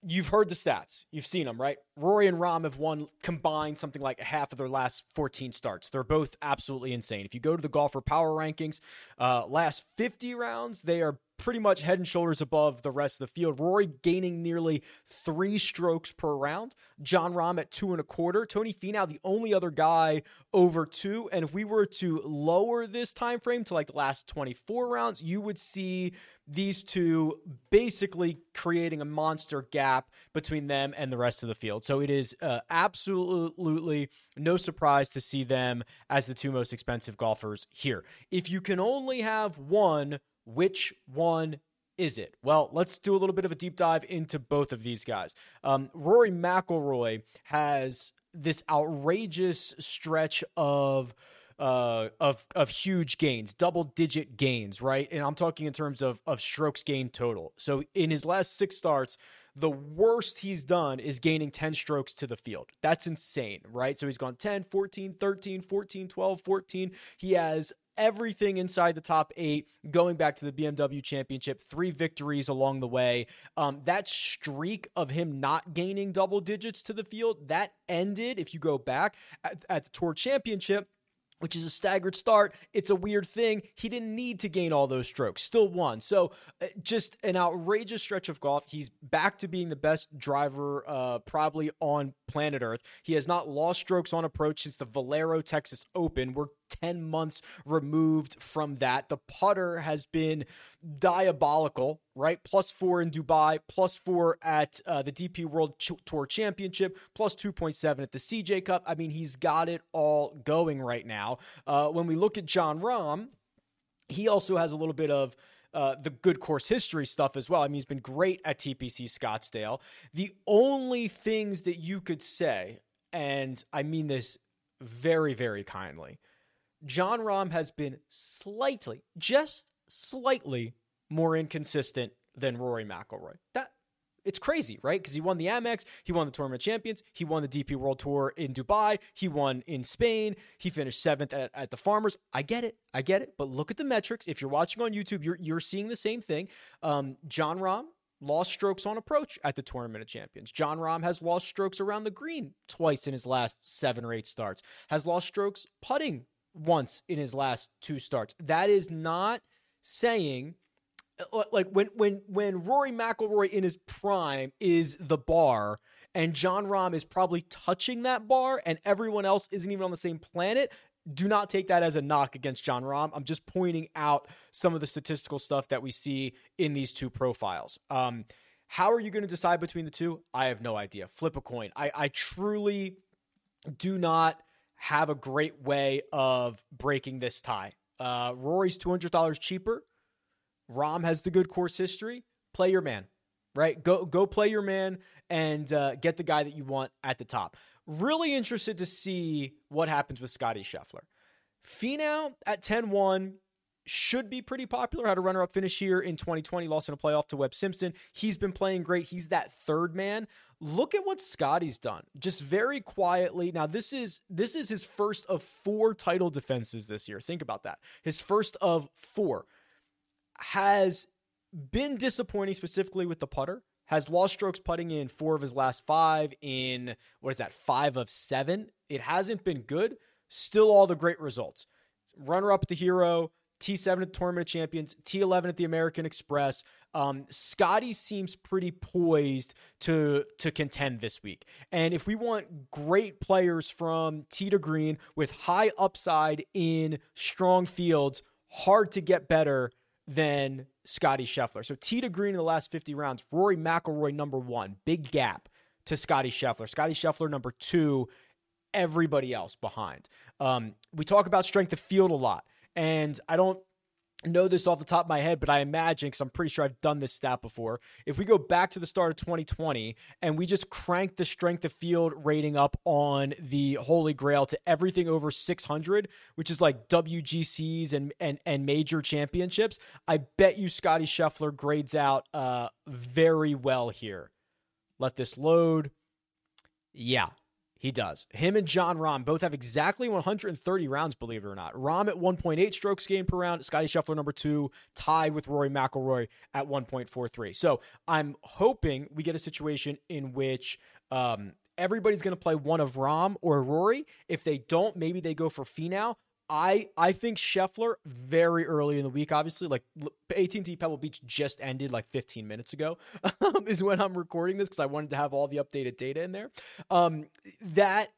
you've 0.03 0.29
heard 0.29 0.49
the 0.49 0.55
stats. 0.55 1.05
You've 1.11 1.25
seen 1.25 1.45
them, 1.45 1.59
right? 1.59 1.77
Rory 2.01 2.27
and 2.27 2.37
Rahm 2.37 2.63
have 2.63 2.77
won 2.77 3.07
combined 3.21 3.77
something 3.77 4.01
like 4.01 4.19
half 4.19 4.51
of 4.51 4.57
their 4.57 4.69
last 4.69 5.03
14 5.13 5.51
starts. 5.51 5.89
They're 5.89 6.03
both 6.03 6.35
absolutely 6.41 6.93
insane. 6.93 7.25
If 7.25 7.33
you 7.33 7.39
go 7.39 7.55
to 7.55 7.61
the 7.61 7.69
golfer 7.69 8.01
power 8.01 8.29
rankings, 8.29 8.79
uh, 9.17 9.45
last 9.47 9.83
50 9.95 10.35
rounds, 10.35 10.81
they 10.81 11.01
are 11.01 11.19
pretty 11.41 11.59
much 11.59 11.81
head 11.81 11.97
and 11.97 12.07
shoulders 12.07 12.39
above 12.39 12.83
the 12.83 12.91
rest 12.91 13.19
of 13.19 13.27
the 13.27 13.33
field. 13.33 13.59
Rory 13.59 13.89
gaining 14.03 14.43
nearly 14.43 14.83
three 15.25 15.57
strokes 15.57 16.11
per 16.11 16.33
round. 16.35 16.75
Jon 17.01 17.33
Rahm 17.33 17.59
at 17.59 17.71
two 17.71 17.91
and 17.91 17.99
a 17.99 18.03
quarter. 18.03 18.45
Tony 18.45 18.73
Finau, 18.73 19.09
the 19.09 19.19
only 19.23 19.53
other 19.53 19.71
guy 19.71 20.21
over 20.53 20.85
two. 20.85 21.29
And 21.31 21.43
if 21.43 21.53
we 21.53 21.63
were 21.63 21.87
to 21.87 22.21
lower 22.23 22.85
this 22.85 23.13
time 23.13 23.39
frame 23.39 23.63
to 23.65 23.73
like 23.73 23.87
the 23.87 23.97
last 23.97 24.27
24 24.27 24.87
rounds, 24.87 25.23
you 25.23 25.41
would 25.41 25.57
see 25.57 26.13
these 26.47 26.83
two 26.83 27.39
basically 27.69 28.39
creating 28.53 29.01
a 29.01 29.05
monster 29.05 29.67
gap 29.71 30.09
between 30.33 30.67
them 30.67 30.93
and 30.95 31.11
the 31.11 31.17
rest 31.17 31.43
of 31.43 31.49
the 31.49 31.55
field. 31.55 31.83
So 31.83 31.90
it 31.99 32.09
is 32.09 32.35
uh, 32.41 32.61
absolutely 32.69 34.09
no 34.37 34.57
surprise 34.57 35.09
to 35.09 35.21
see 35.21 35.43
them 35.43 35.83
as 36.09 36.25
the 36.25 36.33
two 36.33 36.51
most 36.51 36.73
expensive 36.73 37.17
golfers 37.17 37.67
here. 37.69 38.03
If 38.29 38.49
you 38.49 38.61
can 38.61 38.79
only 38.79 39.21
have 39.21 39.57
one, 39.57 40.19
which 40.45 40.93
one 41.11 41.57
is 41.97 42.17
it? 42.17 42.35
Well, 42.41 42.69
let's 42.71 42.97
do 42.97 43.15
a 43.15 43.17
little 43.17 43.35
bit 43.35 43.45
of 43.45 43.51
a 43.51 43.55
deep 43.55 43.75
dive 43.75 44.05
into 44.09 44.39
both 44.39 44.73
of 44.73 44.83
these 44.83 45.03
guys. 45.03 45.35
Um, 45.63 45.89
Rory 45.93 46.31
McIlroy 46.31 47.23
has 47.45 48.13
this 48.33 48.63
outrageous 48.69 49.75
stretch 49.79 50.43
of 50.55 51.13
uh, 51.59 52.09
of 52.19 52.43
of 52.55 52.69
huge 52.69 53.19
gains, 53.19 53.53
double 53.53 53.83
digit 53.83 54.35
gains, 54.35 54.81
right? 54.81 55.07
And 55.11 55.21
I'm 55.23 55.35
talking 55.35 55.67
in 55.67 55.73
terms 55.73 56.01
of 56.01 56.19
of 56.25 56.41
strokes 56.41 56.81
gained 56.81 57.13
total. 57.13 57.53
So 57.57 57.83
in 57.93 58.09
his 58.09 58.25
last 58.25 58.57
six 58.57 58.77
starts, 58.77 59.17
the 59.55 59.69
worst 59.69 60.39
he's 60.39 60.63
done 60.63 60.99
is 60.99 61.19
gaining 61.19 61.51
10 61.51 61.73
strokes 61.73 62.13
to 62.15 62.27
the 62.27 62.37
field. 62.37 62.69
That's 62.81 63.07
insane, 63.07 63.61
right? 63.71 63.97
So 63.97 64.05
he's 64.05 64.17
gone 64.17 64.35
10, 64.35 64.63
14, 64.63 65.15
13, 65.19 65.61
14, 65.61 66.07
12, 66.07 66.41
14. 66.41 66.91
He 67.17 67.33
has 67.33 67.73
everything 67.97 68.57
inside 68.57 68.95
the 68.95 69.01
top 69.01 69.33
eight 69.35 69.67
going 69.89 70.15
back 70.15 70.35
to 70.37 70.49
the 70.49 70.51
BMW 70.51 71.03
championship, 71.03 71.61
three 71.61 71.91
victories 71.91 72.47
along 72.47 72.79
the 72.79 72.87
way. 72.87 73.27
Um, 73.57 73.81
that 73.85 74.07
streak 74.07 74.87
of 74.95 75.09
him 75.09 75.39
not 75.39 75.73
gaining 75.73 76.11
double 76.11 76.39
digits 76.39 76.81
to 76.83 76.93
the 76.93 77.03
field, 77.03 77.49
that 77.49 77.73
ended, 77.89 78.39
if 78.39 78.53
you 78.53 78.59
go 78.59 78.77
back 78.77 79.15
at, 79.43 79.65
at 79.69 79.83
the 79.83 79.89
Tour 79.91 80.13
Championship 80.13 80.87
which 81.41 81.55
is 81.55 81.65
a 81.65 81.69
staggered 81.69 82.15
start. 82.15 82.53
It's 82.73 82.89
a 82.89 82.95
weird 82.95 83.27
thing. 83.27 83.63
He 83.75 83.89
didn't 83.89 84.15
need 84.15 84.39
to 84.41 84.49
gain 84.49 84.71
all 84.73 84.87
those 84.87 85.07
strokes, 85.07 85.41
still 85.41 85.67
won. 85.67 86.01
So, 86.01 86.31
uh, 86.61 86.67
just 86.81 87.17
an 87.23 87.35
outrageous 87.35 88.01
stretch 88.01 88.29
of 88.29 88.39
golf. 88.39 88.65
He's 88.67 88.89
back 88.89 89.37
to 89.39 89.47
being 89.47 89.69
the 89.69 89.75
best 89.75 90.17
driver, 90.17 90.83
uh, 90.87 91.19
probably 91.19 91.71
on 91.79 92.13
planet 92.27 92.61
Earth. 92.61 92.81
He 93.03 93.13
has 93.13 93.27
not 93.27 93.47
lost 93.47 93.81
strokes 93.81 94.13
on 94.13 94.25
approach 94.25 94.63
since 94.63 94.77
the 94.77 94.85
Valero 94.85 95.41
Texas 95.41 95.85
Open. 95.95 96.33
We're 96.33 96.47
10 96.81 97.03
months 97.03 97.41
removed 97.65 98.41
from 98.41 98.77
that. 98.77 99.09
The 99.09 99.17
putter 99.17 99.79
has 99.79 100.05
been 100.05 100.45
diabolical, 100.99 102.01
right? 102.15 102.43
Plus 102.43 102.71
four 102.71 103.01
in 103.01 103.11
Dubai, 103.11 103.59
plus 103.67 103.95
four 103.95 104.37
at 104.41 104.79
uh, 104.85 105.01
the 105.01 105.11
DP 105.11 105.45
World 105.45 105.77
Ch- 105.79 105.91
Tour 106.05 106.25
Championship, 106.25 106.97
plus 107.15 107.35
2.7 107.35 108.01
at 108.01 108.11
the 108.11 108.19
CJ 108.19 108.65
Cup. 108.65 108.83
I 108.85 108.95
mean, 108.95 109.11
he's 109.11 109.35
got 109.35 109.69
it 109.69 109.81
all 109.91 110.41
going 110.43 110.81
right 110.81 111.05
now. 111.05 111.39
Uh, 111.67 111.89
when 111.89 112.07
we 112.07 112.15
look 112.15 112.37
at 112.37 112.45
Jon 112.45 112.79
Rahm, 112.79 113.27
he 114.09 114.27
also 114.27 114.57
has 114.57 114.71
a 114.71 114.75
little 114.75 114.93
bit 114.93 115.09
of 115.09 115.35
uh, 115.73 115.95
the 116.01 116.09
good 116.09 116.39
course 116.39 116.67
history 116.67 117.05
stuff 117.05 117.37
as 117.37 117.49
well. 117.49 117.61
I 117.61 117.67
mean, 117.67 117.75
he's 117.75 117.85
been 117.85 117.99
great 117.99 118.41
at 118.43 118.59
TPC 118.59 119.03
Scottsdale. 119.05 119.79
The 120.13 120.33
only 120.45 121.07
things 121.07 121.61
that 121.63 121.77
you 121.77 122.01
could 122.01 122.21
say, 122.21 122.79
and 123.13 123.63
I 123.71 123.83
mean 123.83 124.07
this 124.07 124.37
very, 124.81 125.33
very 125.33 125.63
kindly, 125.63 126.19
Jon 126.85 127.19
Rahm 127.19 127.51
has 127.51 127.71
been 127.71 127.97
slightly, 128.07 129.03
just 129.17 129.71
slightly 129.87 130.75
more 131.09 131.35
inconsistent 131.35 132.13
than 132.35 132.57
Rory 132.57 132.85
McIlroy. 132.85 133.35
That 133.53 133.71
it's 134.23 134.39
crazy, 134.39 134.79
right? 134.83 135.01
Because 135.01 135.13
he 135.13 135.21
won 135.21 135.37
the 135.37 135.47
Amex, 135.47 135.83
he 136.03 136.11
won 136.11 136.27
the 136.27 136.31
Tournament 136.31 136.61
Champions, 136.61 137.03
he 137.13 137.25
won 137.25 137.41
the 137.41 137.47
DP 137.47 137.75
World 137.75 137.99
Tour 137.99 138.33
in 138.37 138.53
Dubai, 138.53 138.99
he 139.13 139.27
won 139.27 139.63
in 139.65 139.83
Spain, 139.83 140.35
he 140.57 140.69
finished 140.69 141.01
seventh 141.01 141.33
at, 141.33 141.49
at 141.53 141.71
the 141.71 141.77
Farmers. 141.77 142.17
I 142.33 142.43
get 142.43 142.63
it, 142.63 142.77
I 142.93 143.01
get 143.01 143.21
it. 143.21 143.33
But 143.37 143.49
look 143.49 143.71
at 143.71 143.77
the 143.77 143.83
metrics. 143.83 144.27
If 144.27 144.41
you're 144.41 144.51
watching 144.51 144.83
on 144.83 144.93
YouTube, 144.93 145.23
you're 145.23 145.37
you're 145.39 145.59
seeing 145.59 145.87
the 145.87 145.95
same 145.95 146.21
thing. 146.21 146.47
Um, 146.83 147.17
Jon 147.27 147.59
Rahm 147.59 147.85
lost 148.21 148.51
strokes 148.51 148.85
on 148.85 148.97
approach 148.97 149.39
at 149.43 149.55
the 149.55 149.63
Tournament 149.63 150.03
of 150.03 150.07
Champions. 150.07 150.51
Jon 150.51 150.77
Rahm 150.77 151.03
has 151.03 151.21
lost 151.21 151.47
strokes 151.47 151.79
around 151.79 152.03
the 152.03 152.11
green 152.11 152.53
twice 152.67 153.07
in 153.07 153.13
his 153.13 153.25
last 153.25 153.57
seven 153.61 154.05
or 154.05 154.13
eight 154.13 154.27
starts. 154.27 154.61
Has 154.89 155.05
lost 155.05 155.27
strokes 155.27 155.65
putting 155.81 156.25
once 156.53 157.03
in 157.07 157.17
his 157.17 157.33
last 157.33 157.69
two 157.81 157.99
starts. 157.99 158.35
That 158.39 158.69
is 158.69 158.89
not 158.89 159.41
saying 159.81 160.55
uh, 161.33 161.43
like 161.51 161.67
when 161.71 161.89
when 161.95 162.21
when 162.27 162.63
Rory 162.63 162.91
McIlroy 162.91 163.49
in 163.49 163.63
his 163.63 163.77
prime 163.77 164.51
is 164.59 164.97
the 164.99 165.17
bar 165.17 165.77
and 166.13 166.33
Jon 166.33 166.67
Rahm 166.67 166.93
is 166.93 167.03
probably 167.03 167.41
touching 167.49 168.03
that 168.03 168.27
bar 168.27 168.61
and 168.65 168.79
everyone 168.85 169.25
else 169.25 169.47
isn't 169.51 169.71
even 169.71 169.83
on 169.83 169.91
the 169.91 169.97
same 169.97 170.19
planet, 170.19 170.71
do 171.11 171.27
not 171.27 171.49
take 171.49 171.67
that 171.67 171.83
as 171.83 171.95
a 171.95 172.01
knock 172.01 172.35
against 172.35 172.63
Jon 172.63 172.83
Rahm. 172.83 173.11
I'm 173.13 173.23
just 173.23 173.45
pointing 173.45 173.89
out 173.95 174.27
some 174.51 174.73
of 174.73 174.79
the 174.81 174.87
statistical 174.87 175.39
stuff 175.39 175.67
that 175.69 175.81
we 175.81 175.91
see 175.91 176.33
in 176.57 176.73
these 176.73 176.91
two 176.91 177.09
profiles. 177.09 177.79
Um, 177.89 178.25
how 178.67 178.91
are 178.91 178.99
you 178.99 179.09
going 179.09 179.23
to 179.23 179.27
decide 179.27 179.59
between 179.59 179.85
the 179.85 179.91
two? 179.91 180.21
I 180.33 180.47
have 180.47 180.61
no 180.61 180.75
idea. 180.75 181.07
Flip 181.07 181.35
a 181.35 181.41
coin. 181.41 181.71
I, 181.75 181.91
I 181.93 182.07
truly 182.09 182.97
do 183.77 183.97
not 183.97 184.41
have 184.81 185.11
a 185.11 185.15
great 185.15 185.61
way 185.61 186.01
of 186.11 186.63
breaking 186.75 187.19
this 187.19 187.39
tie. 187.39 187.71
Uh, 187.99 188.33
Rory's 188.35 188.79
$200 188.79 189.39
cheaper. 189.39 189.83
Rahm 190.71 191.03
has 191.03 191.21
the 191.21 191.29
good 191.29 191.49
course 191.49 191.77
history. 191.77 192.23
Play 192.51 192.71
your 192.71 192.81
man, 192.81 193.05
right? 193.55 193.81
Go 193.81 194.05
go 194.05 194.25
play 194.25 194.47
your 194.47 194.63
man 194.63 194.97
and 195.29 195.71
uh, 195.71 195.93
get 195.95 196.17
the 196.17 196.23
guy 196.23 196.41
that 196.41 196.55
you 196.55 196.63
want 196.63 196.91
at 197.03 197.19
the 197.19 197.25
top. 197.25 197.57
Really 197.85 198.33
interested 198.33 198.79
to 198.79 198.87
see 198.87 199.53
what 199.69 199.87
happens 199.87 200.19
with 200.19 200.31
Scotty 200.31 200.63
Scheffler. 200.63 201.03
Finau 201.63 202.33
at 202.47 202.63
10-1 202.63 203.33
should 203.85 204.31
be 204.31 204.41
pretty 204.41 204.65
popular. 204.65 205.07
Had 205.07 205.19
a 205.19 205.21
runner-up 205.21 205.53
finish 205.53 205.77
here 205.77 205.99
in 205.99 206.15
2020, 206.15 206.67
lost 206.67 206.87
in 206.87 206.93
a 206.93 206.97
playoff 206.97 207.27
to 207.27 207.37
Webb 207.37 207.53
Simpson. 207.53 207.93
He's 208.13 208.35
been 208.35 208.51
playing 208.51 208.81
great. 208.81 209.05
He's 209.05 209.27
that 209.27 209.53
third 209.53 209.95
man. 209.95 210.27
Look 210.63 210.93
at 210.93 211.05
what 211.05 211.19
Scotty's 211.19 211.79
done. 211.79 212.03
Just 212.19 212.43
very 212.43 212.81
quietly. 212.81 213.51
Now 213.51 213.65
this 213.65 213.91
is 213.91 214.21
this 214.29 214.55
is 214.55 214.69
his 214.69 214.83
first 214.83 215.25
of 215.25 215.41
four 215.41 215.95
title 215.95 216.29
defenses 216.29 216.85
this 216.85 217.09
year. 217.09 217.19
Think 217.19 217.41
about 217.41 217.63
that. 217.63 217.79
His 218.03 218.21
first 218.21 218.57
of 218.61 218.87
four 218.95 219.45
has 220.37 221.07
been 221.71 221.97
disappointing 221.97 222.53
specifically 222.53 223.07
with 223.07 223.19
the 223.19 223.27
putter. 223.27 223.63
Has 223.85 224.09
lost 224.09 224.35
strokes 224.35 224.59
putting 224.59 224.91
in 224.91 225.07
four 225.07 225.35
of 225.35 225.41
his 225.41 225.53
last 225.55 225.85
five, 225.85 226.31
in 226.41 226.95
what 227.19 227.31
is 227.31 227.37
that, 227.37 227.51
five 227.51 227.97
of 227.97 228.09
seven? 228.09 228.69
It 228.87 229.01
hasn't 229.01 229.43
been 229.43 229.63
good. 229.63 229.97
Still, 230.29 230.71
all 230.71 230.87
the 230.87 230.95
great 230.95 231.19
results. 231.19 231.67
Runner 232.15 232.53
up 232.53 232.67
the 232.67 232.75
Hero, 232.75 233.31
T7 233.61 234.01
at 234.01 234.13
Tournament 234.13 234.47
of 234.47 234.51
Champions, 234.51 234.95
T11 235.03 235.49
at 235.49 235.57
the 235.57 235.63
American 235.63 236.05
Express. 236.05 236.63
Um, 236.93 237.25
Scotty 237.29 237.93
seems 237.93 238.35
pretty 238.35 238.71
poised 238.71 239.53
to 239.81 240.25
to 240.39 240.51
contend 240.51 240.99
this 240.99 241.23
week. 241.23 241.45
And 241.71 241.93
if 241.93 242.05
we 242.05 242.15
want 242.15 242.69
great 242.71 243.21
players 243.21 243.69
from 243.69 244.23
tee 244.29 244.49
to 244.49 244.59
green 244.59 244.97
with 245.15 245.31
high 245.31 245.71
upside 245.77 246.43
in 246.53 246.99
strong 247.15 247.65
fields, 247.65 248.23
hard 248.49 248.91
to 248.91 249.01
get 249.01 249.29
better 249.29 249.71
than 250.07 250.65
Scotty 250.83 251.25
Scheffler. 251.25 251.65
So 251.65 251.75
tee 251.79 252.01
to 252.01 252.09
green 252.09 252.31
in 252.31 252.37
the 252.37 252.43
last 252.43 252.71
50 252.71 252.93
rounds, 252.95 253.23
Rory 253.31 253.55
McIlroy 253.55 254.13
number 254.13 254.37
one, 254.37 254.77
big 254.85 255.11
gap 255.11 255.47
to 255.85 255.95
Scotty 255.95 256.31
Scheffler. 256.31 256.67
Scotty 256.67 256.93
Scheffler 256.93 257.29
number 257.29 257.51
two, 257.51 258.07
everybody 258.73 259.33
else 259.33 259.55
behind. 259.55 260.09
Um, 260.39 260.73
we 260.93 261.05
talk 261.05 261.27
about 261.27 261.45
strength 261.45 261.73
of 261.73 261.79
field 261.79 262.11
a 262.11 262.15
lot, 262.15 262.45
and 262.75 263.19
I 263.27 263.35
don't 263.37 263.59
know 264.25 264.47
this 264.47 264.67
off 264.67 264.79
the 264.79 264.85
top 264.85 265.05
of 265.05 265.09
my 265.09 265.19
head, 265.19 265.39
but 265.39 265.49
I 265.49 265.59
imagine 265.59 266.07
because 266.07 266.21
I'm 266.21 266.29
pretty 266.29 266.49
sure 266.49 266.63
I've 266.63 266.79
done 266.81 266.99
this 266.99 267.13
stat 267.13 267.41
before. 267.41 267.79
If 268.05 268.17
we 268.17 268.25
go 268.25 268.37
back 268.37 268.69
to 268.71 268.79
the 268.79 268.85
start 268.85 269.11
of 269.11 269.15
2020 269.17 269.95
and 270.21 270.37
we 270.37 270.45
just 270.45 270.69
crank 270.69 271.15
the 271.15 271.25
strength 271.25 271.65
of 271.65 271.73
field 271.73 272.13
rating 272.15 272.55
up 272.55 272.77
on 272.85 273.33
the 273.39 273.75
Holy 273.75 274.13
Grail 274.13 274.45
to 274.45 274.57
everything 274.67 275.07
over 275.07 275.31
600, 275.31 276.07
which 276.35 276.51
is 276.51 276.61
like 276.61 276.87
WGCs 276.87 277.93
and 277.93 278.13
and 278.19 278.39
and 278.45 278.65
major 278.65 279.01
championships, 279.01 279.79
I 280.07 280.19
bet 280.37 280.57
you 280.57 280.69
Scotty 280.69 281.05
Scheffler 281.05 281.55
grades 281.55 281.95
out 281.95 282.27
uh 282.33 282.69
very 282.87 283.55
well 283.55 283.89
here. 283.89 284.31
Let 284.99 285.15
this 285.15 285.37
load. 285.37 285.91
Yeah, 286.93 287.29
he 287.81 287.91
does. 287.91 288.27
Him 288.29 288.55
and 288.55 288.67
Jon 288.67 288.99
Rahm 288.99 289.25
both 289.25 289.41
have 289.41 289.55
exactly 289.55 290.07
130 290.07 290.87
rounds, 290.87 291.15
believe 291.15 291.43
it 291.43 291.47
or 291.47 291.55
not. 291.55 291.73
Rahm 291.73 292.07
at 292.07 292.15
1.8 292.15 292.73
strokes 292.75 293.07
gained 293.07 293.27
per 293.27 293.37
round. 293.37 293.65
Scotty 293.65 293.87
Scheffler, 293.87 294.15
number 294.15 294.31
two, 294.31 294.69
tied 294.93 295.33
with 295.33 295.47
Rory 295.47 295.71
McIlroy 295.71 296.27
at 296.53 296.67
1.43. 296.67 297.55
So 297.55 297.81
I'm 298.07 298.35
hoping 298.43 299.07
we 299.11 299.23
get 299.23 299.33
a 299.33 299.39
situation 299.39 299.97
in 300.09 300.31
which 300.33 300.77
um, 301.09 301.53
everybody's 301.75 302.21
going 302.21 302.33
to 302.35 302.39
play 302.39 302.53
one 302.53 302.81
of 302.81 302.93
Rahm 302.93 303.35
or 303.41 303.63
Rory. 303.63 304.05
If 304.29 304.43
they 304.43 304.59
don't, 304.59 304.95
maybe 304.95 305.19
they 305.19 305.33
go 305.33 305.49
for 305.49 305.63
Finau. 305.63 306.17
I 306.51 306.89
I 306.97 307.13
think 307.13 307.37
Scheffler 307.37 307.93
very 308.05 308.67
early 308.67 308.97
in 308.97 309.03
the 309.03 309.09
week, 309.09 309.31
obviously, 309.31 309.69
like 309.69 309.83
AT&T 310.35 310.75
Pebble 310.75 310.97
Beach 310.97 311.21
just 311.25 311.59
ended 311.61 311.93
like 311.93 312.11
15 312.11 312.45
minutes 312.45 312.73
ago, 312.73 312.97
um, 313.41 313.65
is 313.67 313.81
when 313.81 314.01
I'm 314.01 314.17
recording 314.17 314.57
this 314.57 314.67
because 314.67 314.81
I 314.81 314.85
wanted 314.85 315.11
to 315.11 315.15
have 315.15 315.33
all 315.33 315.47
the 315.47 315.57
updated 315.57 315.95
data 315.95 316.21
in 316.21 316.33
there. 316.33 316.51
Um, 316.89 317.23
that 317.61 318.09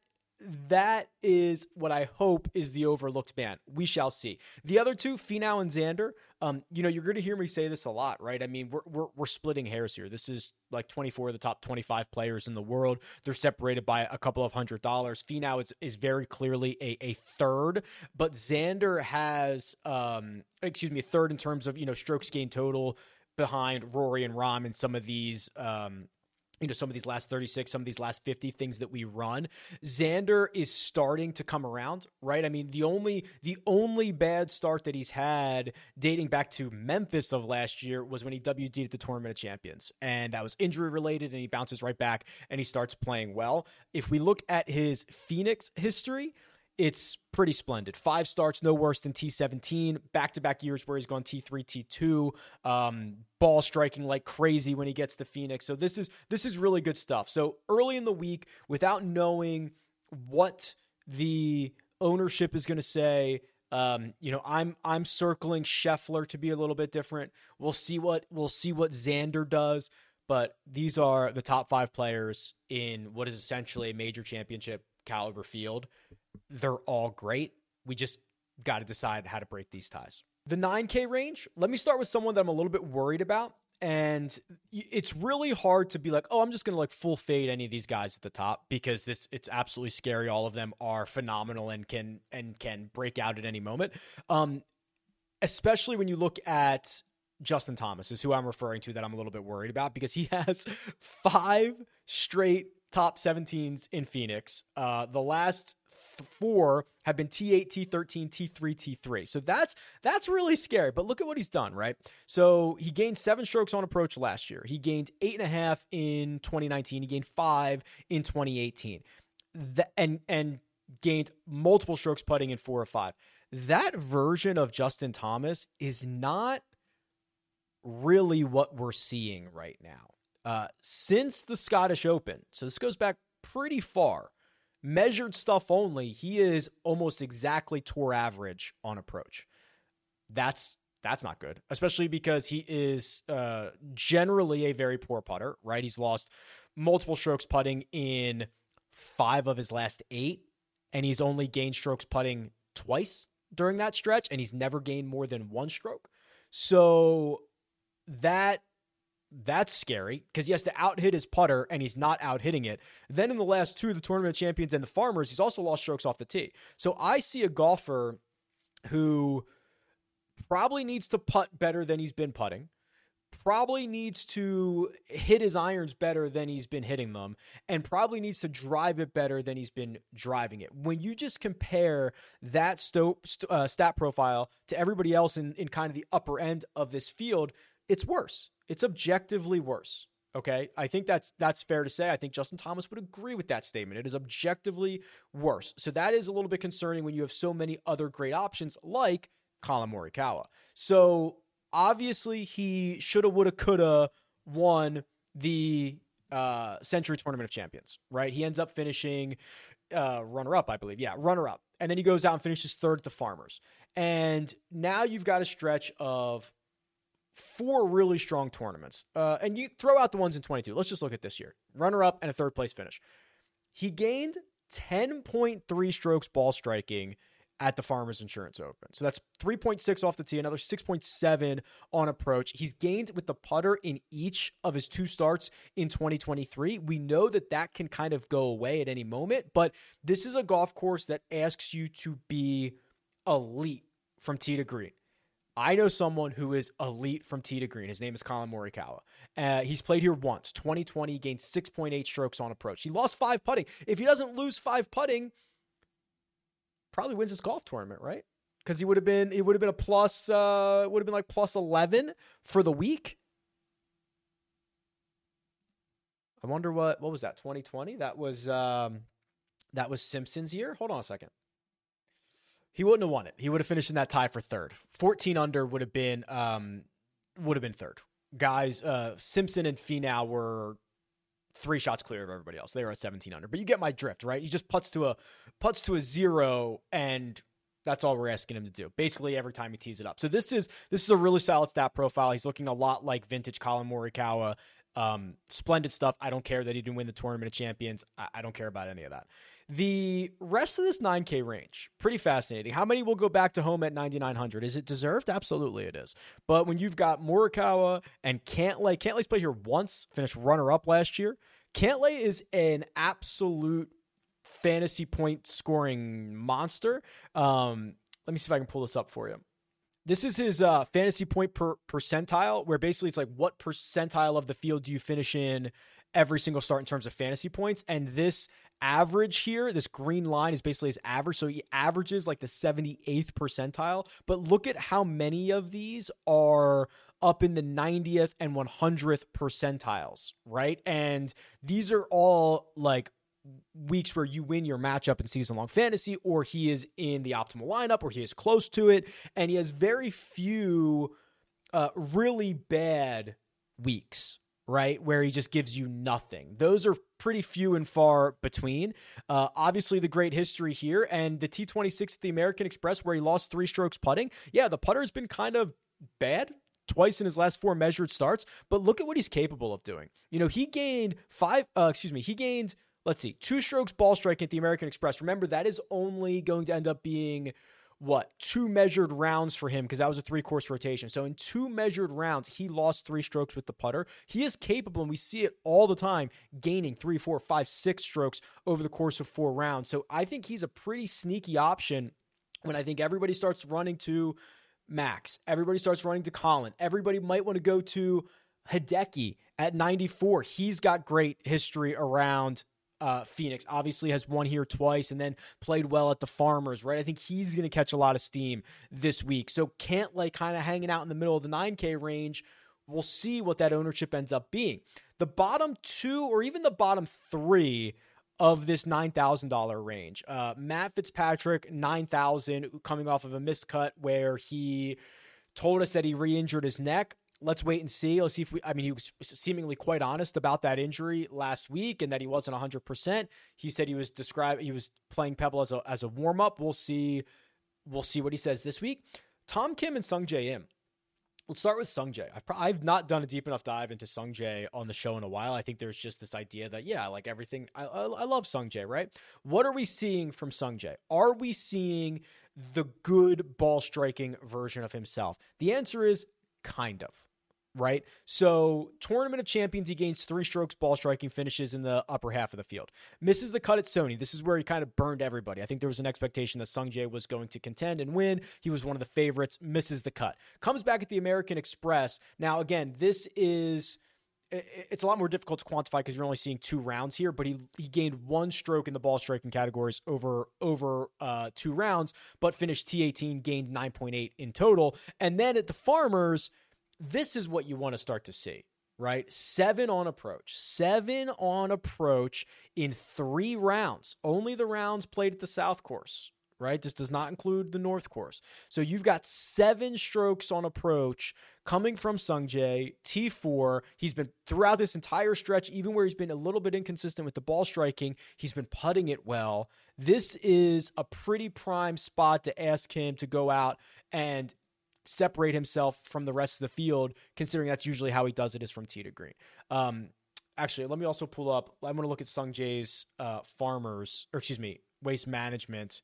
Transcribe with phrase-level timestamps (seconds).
[0.68, 3.58] that is what I hope is the overlooked man.
[3.72, 4.40] We shall see.
[4.66, 6.12] The other two, Finau and Xander,
[6.44, 8.44] um, you know, you're going to hear me say this a lot, right?
[8.44, 10.10] I mean, we're, we're, we're splitting hairs here.
[10.10, 12.98] This is like 24 of the top 25 players in the world.
[13.24, 15.24] They're separated by a couple of hundred dollars.
[15.24, 17.84] Finau is, is very clearly a, a third,
[18.14, 22.52] but Xander has, um, excuse me, a third in terms of, you know, strokes gained
[22.52, 22.98] total
[23.38, 26.10] behind Rory and Rahm in some of these, um,
[26.64, 29.04] you know some of these last 36 some of these last 50 things that we
[29.04, 29.48] run
[29.84, 32.46] xander is starting to come around right?
[32.46, 37.34] I mean the only the only bad start that he's had dating back to memphis
[37.34, 40.56] of last year was when he wd at the tournament of champions and that was
[40.60, 43.68] injury related and he bounces right back and he starts playing well.
[43.94, 46.34] If we look at his phoenix history
[46.78, 47.96] it's pretty splendid.
[47.96, 50.00] Five starts, no worse than T17.
[50.12, 52.32] Back to back years where he's gone T3, T2.
[52.70, 55.66] Um, ball striking like crazy when he gets to Phoenix.
[55.66, 57.30] So this is this is really good stuff.
[57.30, 59.72] So early in the week, without knowing
[60.28, 60.76] what
[61.08, 66.50] the ownership is going to say, um, you know, I'm I'm circling Scheffler to be
[66.50, 67.32] a little bit different.
[67.60, 69.90] We'll see what we'll see what Xander does.
[70.28, 75.44] But these are the top five players in what is essentially a major championship caliber
[75.44, 75.88] field
[76.50, 77.54] they're all great.
[77.86, 78.20] We just
[78.64, 80.24] got to decide how to break these ties.
[80.46, 83.56] The 9K range, let me start with someone that I'm a little bit worried about.
[83.82, 84.38] And
[84.72, 87.66] it's really hard to be like, oh, I'm just going to like full fade any
[87.66, 90.30] of these guys at the top because this it's absolutely scary.
[90.30, 93.92] All of them are phenomenal and can and can break out at any moment.
[94.30, 94.64] Um,
[95.42, 97.02] especially when you look at
[97.42, 100.14] Justin Thomas is who I'm referring to that I'm a little bit worried about because
[100.14, 100.66] he has
[101.02, 104.64] five straight top 17s in Phoenix.
[104.78, 105.76] Uh, the last
[106.40, 109.28] four have been T8, T13, T3, T3.
[109.28, 110.92] So that's that's really scary.
[110.92, 111.96] But look at what he's done, right?
[112.26, 114.64] So he gained seven strokes on approach last year.
[114.66, 117.02] He gained eight and a half in 2019.
[117.02, 119.02] He gained five in 2018.
[119.56, 120.60] The, and and
[121.02, 123.14] gained multiple strokes putting in four or five.
[123.52, 126.62] That version of Justin Thomas is not
[127.84, 130.13] really what we're seeing right now.
[130.46, 134.32] Uh, since the Scottish Open, so this goes back pretty far
[134.84, 139.48] measured stuff only, he is almost exactly tour average on approach.
[140.30, 145.84] That's that's not good, especially because he is uh, generally a very poor putter, right?
[145.84, 146.32] He's lost
[146.78, 148.48] multiple strokes putting in
[148.92, 150.44] five of his last eight,
[150.94, 155.28] and he's only gained strokes putting twice during that stretch, and he's never gained more
[155.28, 156.08] than one stroke.
[156.52, 157.42] So
[158.08, 158.62] that
[159.44, 162.66] that's scary because he has to out hit his putter and he's not out hitting
[162.66, 162.80] it.
[163.10, 166.06] Then in the last two, the tournament champions and the farmers, he's also lost strokes
[166.06, 166.54] off the tee.
[166.78, 168.20] So I see a golfer
[168.88, 169.46] who
[170.48, 172.70] probably needs to putt better than he's been putting,
[173.44, 177.36] probably needs to hit his irons better than he's been hitting them,
[177.68, 180.74] and probably needs to drive it better than he's been driving it.
[180.74, 185.90] When you just compare that sto- uh, stat profile to everybody else in, in kind
[185.90, 187.52] of the upper end of this field,
[187.90, 188.50] it's worse.
[188.68, 190.08] It's objectively worse.
[190.36, 192.10] Okay, I think that's that's fair to say.
[192.10, 194.00] I think Justin Thomas would agree with that statement.
[194.00, 195.76] It is objectively worse.
[195.78, 198.76] So that is a little bit concerning when you have so many other great options
[198.82, 199.30] like
[199.62, 200.46] Collin Morikawa.
[200.74, 201.38] So
[201.72, 204.10] obviously he shoulda, woulda, coulda
[204.46, 205.04] won
[205.36, 205.98] the
[206.32, 208.00] uh, Sentry Tournament of Champions.
[208.10, 208.34] Right?
[208.34, 209.38] He ends up finishing
[209.94, 211.00] uh, runner up, I believe.
[211.00, 213.62] Yeah, runner up, and then he goes out and finishes third at the Farmers.
[213.96, 216.52] And now you've got a stretch of
[217.34, 219.06] four really strong tournaments.
[219.16, 220.74] Uh, and you throw out the ones in 22.
[220.74, 223.02] Let's just look at this year runner up and a third place finish.
[223.72, 224.36] He gained
[224.72, 227.16] 10.3 strokes ball striking
[227.60, 228.92] at the Farmers Insurance Open.
[228.92, 231.60] So that's 3.6 off the tee, another 6.7
[231.92, 232.52] on approach.
[232.56, 236.80] He's gained with the putter in each of his two starts in 2023.
[236.80, 240.36] We know that that can kind of go away at any moment, but this is
[240.36, 242.74] a golf course that asks you to be
[243.26, 243.86] elite
[244.20, 244.92] from tee to green.
[245.56, 247.88] I know someone who is elite from tee to green.
[247.88, 249.00] His name is Collin Morikawa.
[249.38, 250.52] Uh, he's played here once.
[250.52, 252.82] 2020, gained 6.8 strokes on approach.
[252.82, 253.66] He lost five putting.
[253.86, 255.32] If he doesn't lose five putting,
[256.92, 258.24] probably wins this golf tournament, right?
[258.60, 261.14] Because he would have been, it would have been a plus, uh, would have been
[261.14, 262.14] like plus 11
[262.44, 263.18] for the week.
[266.44, 267.38] I wonder what, what was that?
[267.38, 267.98] 2020?
[267.98, 269.02] That was, um,
[269.74, 270.74] that was Simpson's year.
[270.76, 271.30] Hold on a second
[272.74, 273.36] he wouldn't have won it.
[273.38, 274.74] He would have finished in that tie for third.
[274.90, 276.84] 14 under would have been um
[277.40, 278.00] would have been third.
[278.36, 280.78] Guys, uh Simpson and Finau were
[281.56, 282.74] three shots clear of everybody else.
[282.74, 283.48] They were at 17 under.
[283.48, 284.42] But you get my drift, right?
[284.42, 285.16] He just puts to a
[285.62, 287.42] puts to a zero and
[287.86, 288.92] that's all we're asking him to do.
[288.96, 290.20] Basically, every time he tees it up.
[290.20, 292.32] So this is this is a really solid stat profile.
[292.32, 294.56] He's looking a lot like vintage Collin Morikawa.
[294.96, 296.16] Um, splendid stuff.
[296.22, 298.04] I don't care that he didn't win the tournament of champions.
[298.18, 299.26] I, I don't care about any of that.
[299.74, 302.74] The rest of this 9K range, pretty fascinating.
[302.74, 304.64] How many will go back to Homa at 9,900?
[304.64, 305.32] Is it deserved?
[305.32, 306.14] Absolutely, it is.
[306.48, 311.18] But when you've got Morikawa and Cantlay, Cantlay's played here once, finished runner up last
[311.18, 311.38] year.
[311.74, 313.90] Cantlay is an absolute
[314.44, 317.02] fantasy point scoring monster.
[317.34, 317.96] Um,
[318.28, 319.42] let me see if I can pull this up for you.
[320.06, 324.46] This is his uh, fantasy point per percentile, where basically it's like what percentile of
[324.46, 325.72] the field do you finish in
[326.14, 327.84] every single start in terms of fantasy points.
[327.88, 328.48] And this
[328.84, 331.38] average here, this green line is basically his average.
[331.38, 334.08] So he averages like the 78th percentile.
[334.28, 336.90] But look at how many of these are
[337.22, 340.82] up in the 90th and 100th percentiles, right?
[340.86, 343.12] And these are all like
[343.74, 347.32] weeks where you win your matchup in season long fantasy, or he is in the
[347.32, 349.08] optimal lineup, or he is close to it.
[349.36, 351.16] And he has very few
[351.72, 353.36] uh, really bad
[353.82, 355.02] weeks right?
[355.02, 356.56] Where he just gives you nothing.
[356.58, 358.94] Those are pretty few and far between.
[359.28, 363.22] Uh, obviously, the great history here and the T26 at the American Express, where he
[363.22, 364.32] lost three strokes putting.
[364.52, 365.74] Yeah, the putter has been kind of
[366.20, 366.54] bad
[366.88, 370.10] twice in his last four measured starts, but look at what he's capable of doing.
[370.32, 372.76] You know, he gained five, uh, excuse me, he gained.
[373.06, 375.20] Let's see, two strokes ball striking at the American Express.
[375.20, 377.52] Remember, that is only going to end up being
[378.04, 381.08] what two measured rounds for him because that was a three course rotation.
[381.08, 384.06] So in two measured rounds, he lost three strokes with the putter.
[384.28, 388.04] He is capable, and we see it all the time, gaining three, four, five, six
[388.04, 389.88] strokes over the course of four rounds.
[389.88, 392.12] So I think he's a pretty sneaky option
[392.64, 394.36] when I think everybody starts running to
[394.90, 395.40] Max.
[395.48, 398.26] Everybody starts running to Collin, Everybody might want to go to
[398.70, 400.42] Hideki at 94.
[400.42, 402.66] He's got great history around
[403.02, 403.66] uh, Phoenix.
[403.70, 407.00] Obviously, has won here twice and then played well at the Farmers, right?
[407.00, 409.50] I think he's going to catch a lot of steam this week.
[409.50, 412.44] So Cantlay like, kind of hanging out in the middle of the 9K range.
[412.88, 414.82] We'll see what that ownership ends up being.
[415.20, 417.96] The bottom two, or even the bottom three,
[418.40, 420.24] of this $9,000 range.
[420.28, 424.98] Uh, Matt Fitzpatrick, 9,000, coming off of a missed cut where he
[425.56, 427.16] told us that he re injured his neck.
[427.44, 428.22] Let's wait and see.
[428.22, 431.70] Let's see if we, I mean, he was seemingly quite honest about that injury last
[431.70, 433.28] week and that he wasn't 100%.
[433.56, 436.60] He said he was describing, he was playing Pebble as a, as a warm up.
[436.60, 437.24] We'll see.
[437.86, 439.04] We'll see what he says this week.
[439.48, 440.66] Tom Kim and Sungjae Im.
[441.50, 442.30] Let's start with Sungjae.
[442.34, 445.28] I've, I've not done a deep enough dive into Sungjae on the show in a
[445.28, 445.54] while.
[445.54, 448.88] I think there's just this idea that, yeah, like everything, I, I, I love Sungjae,
[448.88, 449.10] right?
[449.44, 450.96] What are we seeing from Sungjae?
[451.12, 452.22] Are we seeing
[452.74, 455.38] the good ball striking version of himself?
[455.60, 456.26] The answer is
[456.64, 457.14] kind of
[457.76, 458.04] right?
[458.26, 462.54] So, Tournament of Champions, he gains three strokes ball striking finishes in the upper half
[462.54, 462.92] of the field.
[463.22, 464.18] Misses the cut at Sony.
[464.18, 465.62] This is where he kind of burned everybody.
[465.62, 468.42] I think there was an expectation that Sungjae was going to contend and win.
[468.62, 470.36] He was one of the favorites, misses the cut.
[470.62, 472.20] Comes back at the American Express.
[472.40, 473.98] Now, again, this is
[474.54, 477.46] it's a lot more difficult to quantify because you're only seeing two rounds here, but
[477.46, 482.14] he he gained one stroke in the ball striking categories over over uh, two rounds,
[482.40, 484.96] but finished T18, gained 9.8 in total.
[485.20, 486.52] And then at the Farmers,
[487.00, 488.66] this is what you want to start to see,
[488.98, 489.32] right?
[489.32, 494.18] Seven on approach, seven on approach in three rounds.
[494.24, 496.82] Only the rounds played at the South course, right?
[496.82, 498.42] This does not include the North course.
[498.70, 501.34] So you've got seven strokes on approach
[501.66, 503.82] coming from Sungjae, T4.
[503.98, 507.36] He's been throughout this entire stretch, even where he's been a little bit inconsistent with
[507.36, 509.70] the ball striking, he's been putting it well.
[509.98, 513.78] This is a pretty prime spot to ask him to go out
[514.12, 514.54] and
[515.06, 518.64] separate himself from the rest of the field, considering that's usually how he does it
[518.64, 519.34] is from tee to green.
[519.70, 520.10] Um,
[520.58, 521.76] actually, let me also pull up.
[521.84, 526.02] I'm going to look at Sungjae's uh, farmers, or excuse me, waste management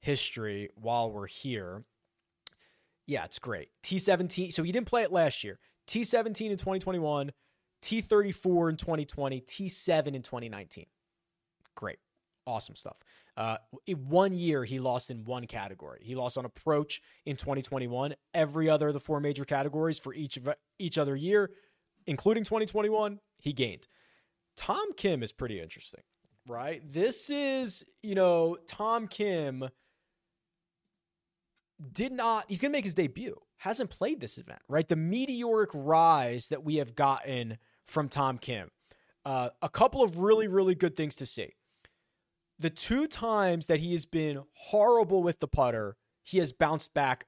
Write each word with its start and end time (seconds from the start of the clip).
history 0.00 0.70
while 0.74 1.10
we're 1.10 1.26
here. 1.26 1.84
Yeah, 3.06 3.24
it's 3.24 3.38
great. 3.38 3.70
T17. 3.82 4.52
So 4.52 4.62
he 4.62 4.72
didn't 4.72 4.86
play 4.86 5.02
it 5.02 5.12
last 5.12 5.42
year. 5.44 5.58
T17 5.88 6.50
in 6.50 6.56
2021, 6.56 7.32
T34 7.82 8.70
in 8.70 8.76
2020, 8.76 9.40
T7 9.40 10.06
in 10.14 10.22
2019. 10.22 10.86
Great. 11.74 11.98
Awesome 12.46 12.76
stuff. 12.76 12.96
Uh, 13.36 13.56
one 13.96 14.34
year 14.34 14.64
he 14.64 14.78
lost 14.78 15.10
in 15.10 15.24
one 15.24 15.46
category. 15.46 16.00
He 16.02 16.14
lost 16.14 16.36
on 16.36 16.44
approach 16.44 17.00
in 17.24 17.36
2021. 17.36 18.14
Every 18.34 18.68
other 18.68 18.88
of 18.88 18.94
the 18.94 19.00
four 19.00 19.20
major 19.20 19.44
categories 19.44 19.98
for 19.98 20.12
each 20.12 20.36
of 20.36 20.52
each 20.78 20.98
other 20.98 21.16
year, 21.16 21.50
including 22.06 22.44
2021, 22.44 23.20
he 23.38 23.52
gained. 23.52 23.88
Tom 24.56 24.92
Kim 24.96 25.22
is 25.22 25.32
pretty 25.32 25.60
interesting, 25.60 26.02
right? 26.46 26.82
This 26.84 27.30
is, 27.30 27.84
you 28.02 28.14
know, 28.14 28.58
Tom 28.66 29.08
Kim 29.08 29.68
did 31.92 32.12
not, 32.12 32.44
he's 32.48 32.60
going 32.60 32.70
to 32.70 32.76
make 32.76 32.84
his 32.84 32.94
debut, 32.94 33.36
hasn't 33.56 33.88
played 33.88 34.20
this 34.20 34.36
event, 34.36 34.60
right? 34.68 34.86
The 34.86 34.96
meteoric 34.96 35.70
rise 35.72 36.48
that 36.48 36.62
we 36.62 36.76
have 36.76 36.94
gotten 36.94 37.56
from 37.86 38.08
Tom 38.08 38.36
Kim. 38.36 38.70
Uh, 39.24 39.50
a 39.62 39.68
couple 39.68 40.02
of 40.02 40.18
really, 40.18 40.48
really 40.48 40.74
good 40.74 40.96
things 40.96 41.14
to 41.16 41.26
see 41.26 41.54
the 42.62 42.70
two 42.70 43.06
times 43.06 43.66
that 43.66 43.80
he 43.80 43.92
has 43.92 44.06
been 44.06 44.44
horrible 44.54 45.22
with 45.22 45.40
the 45.40 45.48
putter, 45.48 45.96
he 46.22 46.38
has 46.38 46.52
bounced 46.52 46.94
back 46.94 47.26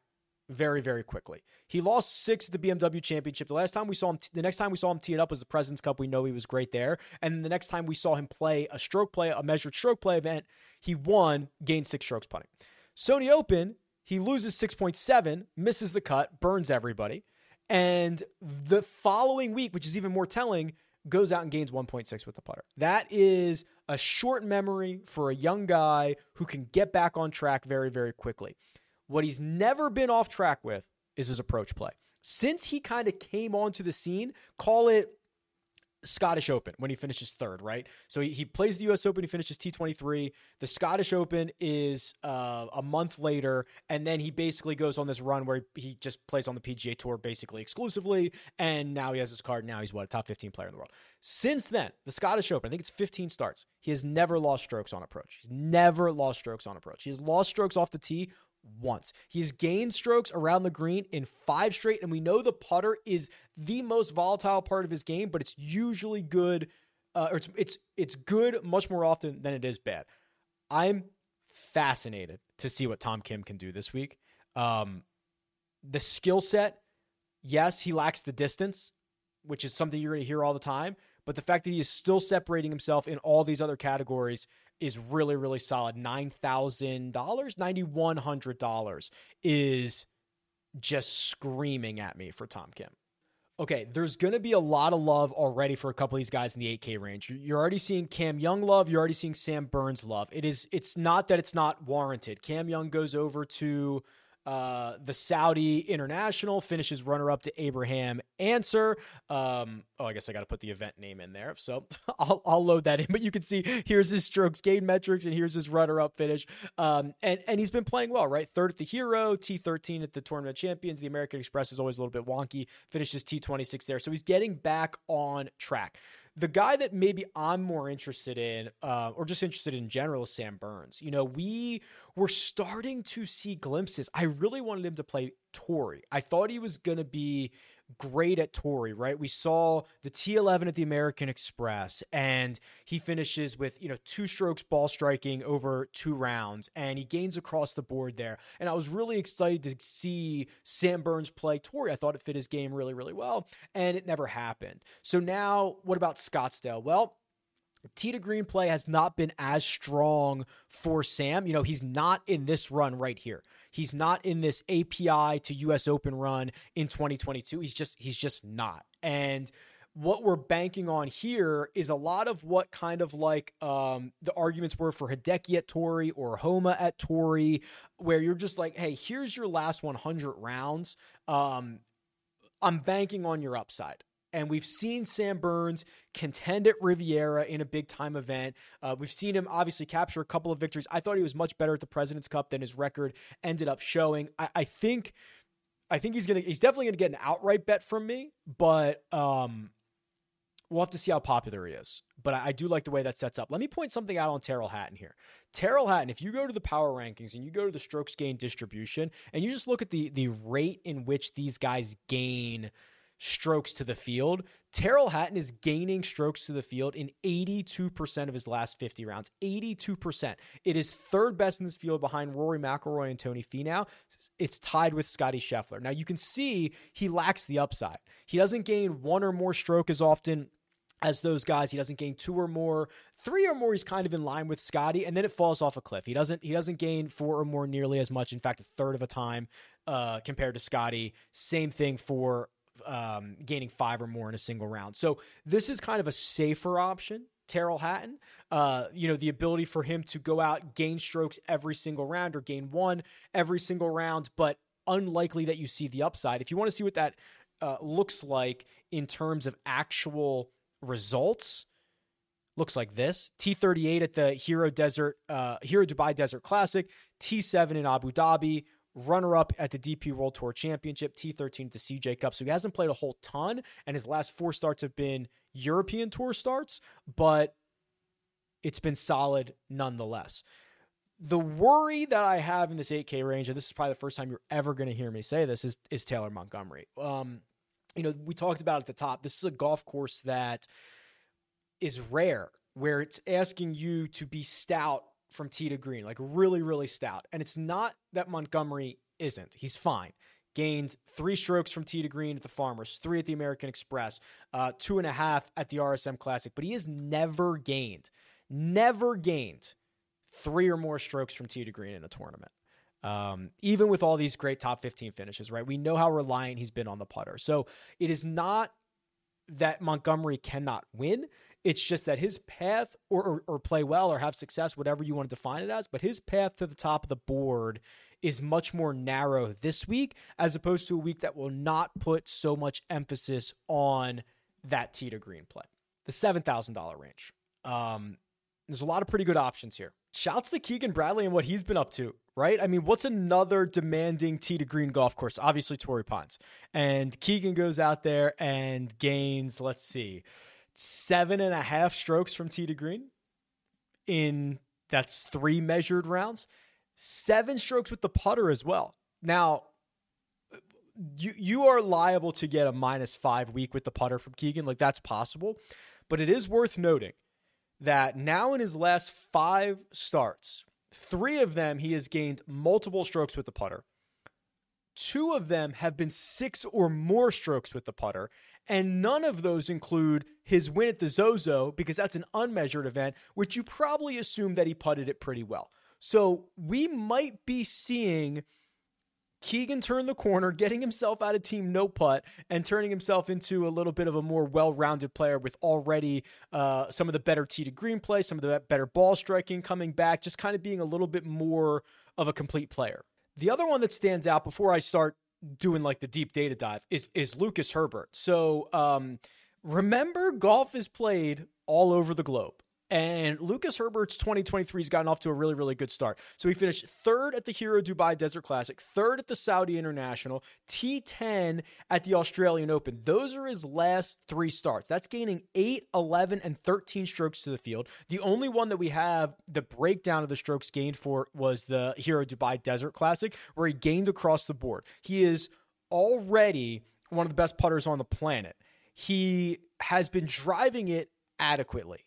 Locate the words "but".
65.29-65.41, 81.27-81.37, 113.09-113.23, 198.59-199.05, 202.21-202.35, 254.37-254.59, 277.17-277.55, 306.55-306.65, 325.87-326.03, 366.09-366.21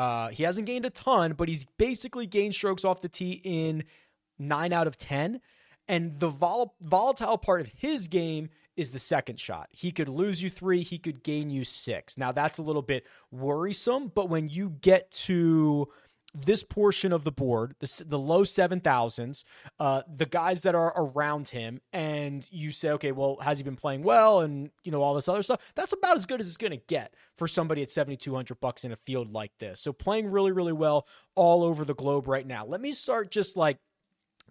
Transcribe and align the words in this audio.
Uh, 0.00 0.28
he 0.28 0.44
hasn't 0.44 0.66
gained 0.66 0.86
a 0.86 0.90
ton, 0.90 1.34
but 1.34 1.46
he's 1.46 1.66
basically 1.76 2.26
gained 2.26 2.54
strokes 2.54 2.86
off 2.86 3.02
the 3.02 3.08
tee 3.08 3.38
in 3.44 3.84
nine 4.38 4.72
out 4.72 4.86
of 4.86 4.96
10. 4.96 5.42
And 5.88 6.18
the 6.18 6.28
vol- 6.28 6.74
volatile 6.80 7.36
part 7.36 7.60
of 7.60 7.66
his 7.76 8.08
game 8.08 8.48
is 8.78 8.92
the 8.92 8.98
second 8.98 9.38
shot. 9.38 9.68
He 9.72 9.92
could 9.92 10.08
lose 10.08 10.42
you 10.42 10.48
three, 10.48 10.80
he 10.80 10.96
could 10.96 11.22
gain 11.22 11.50
you 11.50 11.64
six. 11.64 12.16
Now, 12.16 12.32
that's 12.32 12.56
a 12.56 12.62
little 12.62 12.80
bit 12.80 13.04
worrisome, 13.30 14.10
but 14.14 14.30
when 14.30 14.48
you 14.48 14.70
get 14.70 15.10
to 15.10 15.88
this 16.34 16.62
portion 16.62 17.12
of 17.12 17.24
the 17.24 17.32
board, 17.32 17.74
the, 17.80 18.04
the 18.06 18.18
low 18.18 18.42
7,000s, 18.42 19.44
uh, 19.78 20.02
the 20.14 20.26
guys 20.26 20.62
that 20.62 20.74
are 20.74 20.92
around 20.96 21.48
him, 21.48 21.80
and 21.92 22.48
you 22.52 22.70
say, 22.70 22.90
okay, 22.90 23.12
well, 23.12 23.36
has 23.36 23.58
he 23.58 23.64
been 23.64 23.76
playing 23.76 24.02
well? 24.02 24.40
And, 24.40 24.70
you 24.84 24.92
know, 24.92 25.02
all 25.02 25.14
this 25.14 25.28
other 25.28 25.42
stuff. 25.42 25.60
That's 25.74 25.92
about 25.92 26.16
as 26.16 26.26
good 26.26 26.40
as 26.40 26.46
it's 26.46 26.56
going 26.56 26.70
to 26.72 26.82
get 26.88 27.14
for 27.36 27.48
somebody 27.48 27.82
at 27.82 27.90
7,200 27.90 28.60
bucks 28.60 28.84
in 28.84 28.92
a 28.92 28.96
field 28.96 29.32
like 29.32 29.52
this. 29.58 29.80
So 29.80 29.92
playing 29.92 30.30
really, 30.30 30.52
really 30.52 30.72
well 30.72 31.06
all 31.34 31.64
over 31.64 31.84
the 31.84 31.94
globe 31.94 32.28
right 32.28 32.46
now. 32.46 32.64
Let 32.64 32.80
me 32.80 32.92
start 32.92 33.30
just 33.30 33.56
like 33.56 33.78